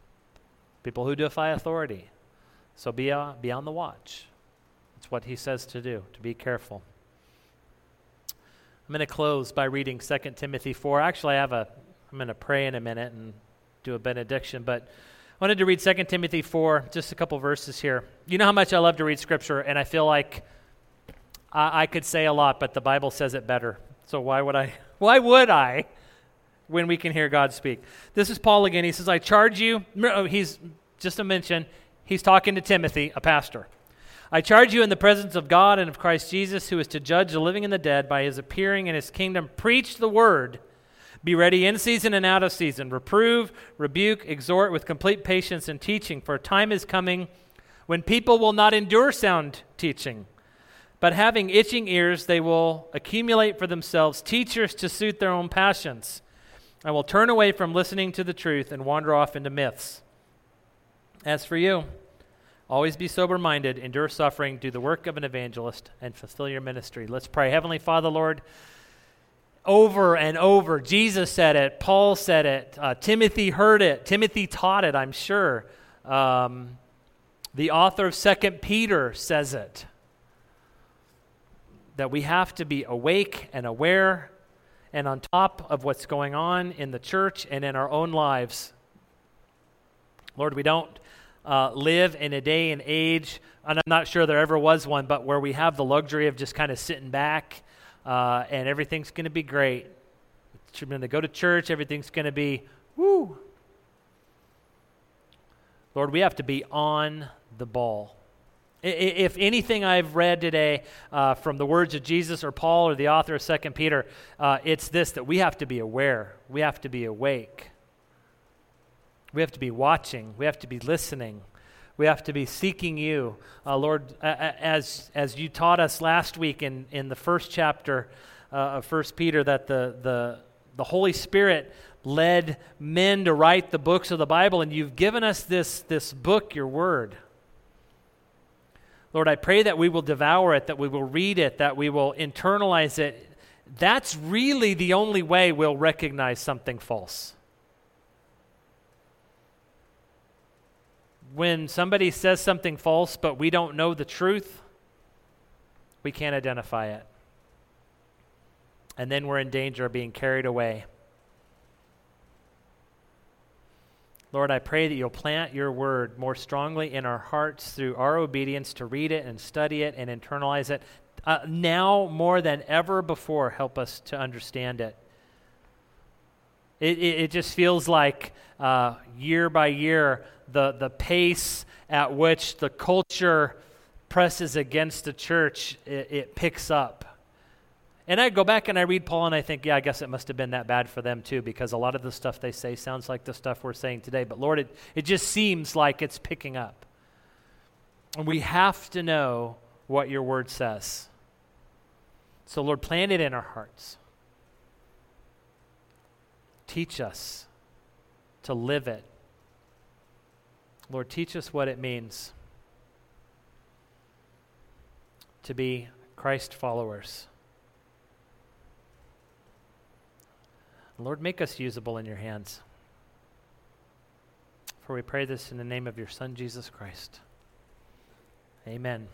people 0.81 1.05
who 1.05 1.15
defy 1.15 1.49
authority. 1.49 2.09
So 2.75 2.91
be, 2.91 3.11
uh, 3.11 3.33
be 3.39 3.51
on 3.51 3.63
the 3.63 3.71
watch. 3.71 4.25
That's 4.95 5.11
what 5.11 5.25
he 5.25 5.35
says 5.35 5.67
to 5.67 5.81
do, 5.81 6.03
to 6.13 6.19
be 6.19 6.33
careful. 6.33 6.81
I'm 8.29 8.91
going 8.91 8.99
to 8.99 9.05
close 9.05 9.51
by 9.51 9.65
reading 9.65 9.99
2 9.99 10.17
Timothy 10.35 10.73
4. 10.73 10.99
Actually, 10.99 11.35
I 11.35 11.41
have 11.41 11.51
a, 11.51 11.67
I'm 12.11 12.17
going 12.17 12.27
to 12.27 12.33
pray 12.33 12.65
in 12.65 12.73
a 12.73 12.81
minute 12.81 13.13
and 13.13 13.33
do 13.83 13.93
a 13.93 13.99
benediction, 13.99 14.63
but 14.63 14.89
wanted 15.43 15.57
to 15.57 15.65
read 15.65 15.79
2 15.79 16.05
Timothy 16.05 16.41
4, 16.41 16.85
just 16.89 17.11
a 17.11 17.15
couple 17.15 17.37
verses 17.37 17.81
here. 17.81 18.05
You 18.27 18.37
know 18.37 18.45
how 18.45 18.53
much 18.53 18.71
I 18.71 18.79
love 18.79 18.95
to 18.95 19.03
read 19.03 19.19
scripture, 19.19 19.59
and 19.59 19.77
I 19.77 19.83
feel 19.83 20.05
like 20.05 20.41
I, 21.51 21.81
I 21.81 21.85
could 21.85 22.05
say 22.05 22.27
a 22.27 22.31
lot, 22.31 22.61
but 22.61 22.73
the 22.73 22.79
Bible 22.79 23.11
says 23.11 23.33
it 23.33 23.45
better. 23.45 23.77
So 24.05 24.21
why 24.21 24.41
would 24.41 24.55
I? 24.55 24.71
Why 24.99 25.19
would 25.19 25.49
I? 25.49 25.83
When 26.67 26.87
we 26.87 26.95
can 26.95 27.11
hear 27.11 27.27
God 27.27 27.51
speak. 27.51 27.83
This 28.13 28.29
is 28.29 28.39
Paul 28.39 28.63
again. 28.63 28.85
He 28.85 28.93
says, 28.93 29.09
I 29.09 29.19
charge 29.19 29.59
you, 29.59 29.83
he's 30.29 30.59
just 30.97 31.19
a 31.19 31.25
mention, 31.25 31.65
He's 32.05 32.21
talking 32.21 32.55
to 32.55 32.61
Timothy, 32.61 33.11
a 33.13 33.19
pastor. 33.19 33.67
I 34.31 34.39
charge 34.39 34.73
you 34.73 34.81
in 34.81 34.89
the 34.89 34.95
presence 34.95 35.35
of 35.35 35.49
God 35.49 35.77
and 35.77 35.89
of 35.89 35.99
Christ 35.99 36.31
Jesus, 36.31 36.69
who 36.69 36.79
is 36.79 36.87
to 36.87 37.01
judge 37.01 37.33
the 37.33 37.41
living 37.41 37.65
and 37.65 37.73
the 37.73 37.77
dead 37.77 38.07
by 38.07 38.23
his 38.23 38.37
appearing 38.37 38.87
in 38.87 38.95
his 38.95 39.09
kingdom, 39.09 39.49
preach 39.57 39.97
the 39.97 40.07
word. 40.07 40.61
Be 41.23 41.35
ready 41.35 41.65
in 41.65 41.77
season 41.77 42.13
and 42.13 42.25
out 42.25 42.43
of 42.43 42.51
season. 42.51 42.89
Reprove, 42.89 43.53
rebuke, 43.77 44.25
exhort 44.25 44.71
with 44.73 44.85
complete 44.85 45.23
patience 45.23 45.69
and 45.69 45.79
teaching, 45.79 46.19
for 46.19 46.35
a 46.35 46.39
time 46.39 46.71
is 46.71 46.83
coming 46.83 47.29
when 47.85 48.01
people 48.01 48.39
will 48.39 48.53
not 48.53 48.73
endure 48.73 49.11
sound 49.11 49.61
teaching. 49.77 50.25
But 50.99 51.13
having 51.13 51.49
itching 51.49 51.87
ears, 51.87 52.25
they 52.25 52.39
will 52.39 52.89
accumulate 52.93 53.57
for 53.57 53.67
themselves 53.67 54.21
teachers 54.21 54.73
to 54.75 54.89
suit 54.89 55.19
their 55.19 55.31
own 55.31 55.49
passions, 55.49 56.21
and 56.83 56.93
will 56.93 57.03
turn 57.03 57.29
away 57.29 57.53
from 57.53 57.73
listening 57.73 58.11
to 58.13 58.23
the 58.23 58.33
truth 58.33 58.71
and 58.71 58.83
wander 58.83 59.15
off 59.15 59.35
into 59.35 59.49
myths. 59.49 60.01
As 61.25 61.45
for 61.45 61.55
you, 61.55 61.85
always 62.69 62.97
be 62.97 63.07
sober 63.07 63.37
minded, 63.37 63.77
endure 63.77 64.09
suffering, 64.09 64.57
do 64.57 64.71
the 64.71 64.81
work 64.81 65.07
of 65.07 65.15
an 65.15 65.23
evangelist, 65.23 65.89
and 66.01 66.15
fulfill 66.15 66.49
your 66.49 66.61
ministry. 66.61 67.07
Let's 67.07 67.27
pray. 67.27 67.49
Heavenly 67.49 67.79
Father, 67.79 68.09
Lord, 68.09 68.41
over 69.65 70.17
and 70.17 70.37
over, 70.37 70.79
Jesus 70.81 71.31
said 71.31 71.55
it, 71.55 71.79
Paul 71.79 72.15
said 72.15 72.45
it, 72.45 72.77
uh, 72.79 72.95
Timothy 72.95 73.49
heard 73.49 73.81
it, 73.81 74.05
Timothy 74.05 74.45
taught 74.47 74.83
it, 74.83 74.95
I'm 74.95 75.11
sure. 75.11 75.65
Um, 76.05 76.77
the 77.53 77.71
author 77.71 78.07
of 78.07 78.15
Second 78.15 78.61
Peter 78.61 79.13
says 79.13 79.53
it. 79.53 79.85
that 81.95 82.11
we 82.11 82.21
have 82.21 82.55
to 82.55 82.65
be 82.65 82.83
awake 82.83 83.49
and 83.53 83.65
aware 83.65 84.31
and 84.91 85.07
on 85.07 85.19
top 85.31 85.65
of 85.69 85.83
what's 85.83 86.05
going 86.05 86.35
on 86.35 86.71
in 86.73 86.91
the 86.91 86.99
church 86.99 87.47
and 87.49 87.63
in 87.63 87.75
our 87.75 87.89
own 87.89 88.11
lives. 88.11 88.73
Lord, 90.37 90.53
we 90.55 90.63
don't 90.63 90.89
uh, 91.45 91.71
live 91.73 92.15
in 92.15 92.33
a 92.33 92.41
day 92.41 92.71
and 92.71 92.81
age, 92.85 93.41
and 93.65 93.77
I'm 93.77 93.83
not 93.87 94.07
sure 94.07 94.25
there 94.25 94.39
ever 94.39 94.57
was 94.57 94.87
one, 94.87 95.05
but 95.05 95.23
where 95.23 95.39
we 95.39 95.53
have 95.53 95.77
the 95.77 95.83
luxury 95.83 96.27
of 96.27 96.35
just 96.35 96.55
kind 96.55 96.71
of 96.71 96.79
sitting 96.79 97.09
back 97.09 97.63
uh, 98.05 98.43
and 98.49 98.67
everything's 98.67 99.11
going 99.11 99.25
to 99.25 99.29
be 99.29 99.43
great. 99.43 99.87
When 100.85 101.01
they 101.01 101.07
go 101.07 101.21
to 101.21 101.27
church, 101.27 101.69
everything's 101.69 102.09
going 102.09 102.25
to 102.25 102.31
be 102.31 102.63
woo. 102.95 103.37
Lord, 105.95 106.11
we 106.11 106.21
have 106.21 106.35
to 106.37 106.43
be 106.43 106.63
on 106.71 107.27
the 107.57 107.65
ball. 107.65 108.15
If 108.81 109.37
anything 109.37 109.85
I've 109.85 110.15
read 110.15 110.41
today 110.41 110.83
uh, 111.11 111.35
from 111.35 111.57
the 111.57 111.65
words 111.65 111.95
of 111.95 112.03
Jesus 112.03 112.43
or 112.43 112.51
Paul 112.51 112.89
or 112.89 112.95
the 112.95 113.09
author 113.09 113.35
of 113.35 113.41
2 113.41 113.71
Peter, 113.71 114.05
uh, 114.37 114.57
it's 114.65 114.89
this 114.89 115.11
that 115.11 115.25
we 115.25 115.37
have 115.37 115.57
to 115.59 115.65
be 115.65 115.79
aware, 115.79 116.35
we 116.49 116.61
have 116.61 116.81
to 116.81 116.89
be 116.89 117.05
awake, 117.05 117.69
we 119.31 119.41
have 119.41 119.51
to 119.51 119.59
be 119.59 119.71
watching, 119.71 120.33
we 120.37 120.45
have 120.45 120.59
to 120.59 120.67
be 120.67 120.79
listening, 120.79 121.43
we 121.97 122.05
have 122.07 122.23
to 122.23 122.33
be 122.33 122.45
seeking 122.45 122.97
you. 122.97 123.35
Uh, 123.65 123.77
Lord, 123.77 124.15
as, 124.21 125.11
as 125.13 125.37
you 125.37 125.47
taught 125.47 125.79
us 125.79 126.01
last 126.01 126.37
week 126.37 126.63
in, 126.63 126.85
in 126.91 127.07
the 127.07 127.15
first 127.15 127.51
chapter 127.51 128.09
uh, 128.51 128.55
of 128.55 128.91
1 128.91 129.03
Peter, 129.15 129.43
that 129.43 129.67
the, 129.67 129.95
the, 130.01 130.39
the 130.75 130.83
Holy 130.83 131.13
Spirit 131.13 131.73
led 132.03 132.57
men 132.79 133.25
to 133.25 133.33
write 133.33 133.71
the 133.71 133.77
books 133.77 134.11
of 134.11 134.17
the 134.17 134.25
Bible, 134.25 134.61
and 134.61 134.73
you've 134.73 134.95
given 134.95 135.23
us 135.23 135.43
this, 135.43 135.81
this 135.81 136.11
book, 136.13 136.55
your 136.55 136.67
word. 136.67 137.15
Lord, 139.13 139.27
I 139.27 139.35
pray 139.35 139.63
that 139.63 139.77
we 139.77 139.89
will 139.89 140.01
devour 140.01 140.55
it, 140.55 140.67
that 140.67 140.79
we 140.79 140.87
will 140.87 141.03
read 141.03 141.37
it, 141.37 141.59
that 141.59 141.77
we 141.77 141.89
will 141.89 142.13
internalize 142.17 142.97
it. 142.97 143.29
That's 143.77 144.17
really 144.17 144.73
the 144.73 144.93
only 144.93 145.21
way 145.21 145.51
we'll 145.51 145.77
recognize 145.77 146.39
something 146.39 146.79
false. 146.79 147.33
When 151.35 151.67
somebody 151.67 152.11
says 152.11 152.41
something 152.41 152.77
false, 152.77 153.17
but 153.17 153.39
we 153.39 153.49
don't 153.49 153.75
know 153.75 153.93
the 153.93 154.05
truth, 154.05 154.61
we 156.03 156.11
can't 156.11 156.35
identify 156.35 156.87
it. 156.87 157.05
And 158.97 159.11
then 159.11 159.25
we're 159.25 159.39
in 159.39 159.49
danger 159.49 159.85
of 159.85 159.91
being 159.91 160.11
carried 160.11 160.45
away. 160.45 160.85
Lord, 164.31 164.51
I 164.51 164.59
pray 164.59 164.87
that 164.87 164.95
you'll 164.95 165.09
plant 165.09 165.53
your 165.53 165.71
word 165.71 166.17
more 166.17 166.35
strongly 166.35 166.93
in 166.93 167.05
our 167.05 167.19
hearts 167.19 167.71
through 167.71 167.95
our 167.95 168.17
obedience 168.17 168.73
to 168.75 168.85
read 168.85 169.11
it 169.11 169.25
and 169.25 169.39
study 169.39 169.83
it 169.83 169.93
and 169.95 170.09
internalize 170.09 170.69
it. 170.69 170.81
Uh, 171.23 171.39
now 171.47 172.09
more 172.11 172.41
than 172.41 172.63
ever 172.67 173.01
before, 173.01 173.51
help 173.51 173.77
us 173.77 173.99
to 174.01 174.19
understand 174.19 174.81
it. 174.81 174.95
It, 176.83 176.97
it, 176.97 177.19
it 177.21 177.31
just 177.31 177.53
feels 177.53 177.87
like 177.87 178.33
uh, 178.59 178.95
year 179.17 179.49
by 179.49 179.67
year, 179.67 180.25
the, 180.51 180.73
the 180.73 180.89
pace 180.89 181.65
at 181.89 182.13
which 182.13 182.57
the 182.57 182.69
culture 182.69 183.55
presses 184.09 184.57
against 184.57 185.05
the 185.05 185.13
church, 185.13 185.77
it, 185.85 186.07
it 186.11 186.35
picks 186.35 186.69
up. 186.69 187.05
And 188.05 188.19
I 188.19 188.29
go 188.29 188.43
back 188.43 188.67
and 188.67 188.77
I 188.77 188.81
read 188.81 189.05
Paul 189.05 189.27
and 189.27 189.33
I 189.33 189.41
think, 189.41 189.65
yeah, 189.65 189.77
I 189.77 189.79
guess 189.79 190.01
it 190.01 190.09
must 190.09 190.27
have 190.27 190.35
been 190.35 190.49
that 190.49 190.67
bad 190.67 190.89
for 190.89 191.01
them 191.01 191.21
too, 191.21 191.41
because 191.41 191.71
a 191.71 191.77
lot 191.77 191.95
of 191.95 192.01
the 192.01 192.11
stuff 192.11 192.41
they 192.41 192.51
say 192.51 192.75
sounds 192.75 193.07
like 193.07 193.23
the 193.23 193.33
stuff 193.33 193.63
we're 193.63 193.71
saying 193.71 194.01
today. 194.01 194.25
But 194.25 194.41
Lord, 194.41 194.59
it, 194.59 194.75
it 194.93 195.05
just 195.05 195.29
seems 195.29 195.77
like 195.77 196.01
it's 196.01 196.19
picking 196.19 196.57
up. 196.57 196.85
And 198.17 198.27
we 198.27 198.41
have 198.41 198.89
to 198.89 199.01
know 199.01 199.55
what 199.87 200.09
your 200.09 200.21
word 200.21 200.49
says. 200.49 201.07
So, 202.45 202.61
Lord, 202.61 202.81
plant 202.81 203.13
it 203.13 203.21
in 203.21 203.33
our 203.33 203.41
hearts. 203.41 203.97
Teach 206.73 206.99
us 206.99 207.45
to 208.41 208.55
live 208.55 208.87
it. 208.87 209.03
Lord, 210.89 211.07
teach 211.07 211.35
us 211.35 211.53
what 211.53 211.67
it 211.67 211.77
means 211.77 212.33
to 215.43 215.53
be 215.53 215.89
Christ 216.15 216.51
followers. 216.51 217.27
Lord, 220.97 221.21
make 221.21 221.41
us 221.41 221.59
usable 221.59 221.99
in 221.99 222.07
your 222.07 222.15
hands. 222.15 222.61
For 224.81 224.95
we 224.95 225.03
pray 225.03 225.25
this 225.25 225.51
in 225.51 225.59
the 225.59 225.63
name 225.63 225.85
of 225.85 225.99
your 225.99 226.07
Son, 226.07 226.33
Jesus 226.33 226.71
Christ. 226.71 227.19
Amen. 228.67 229.07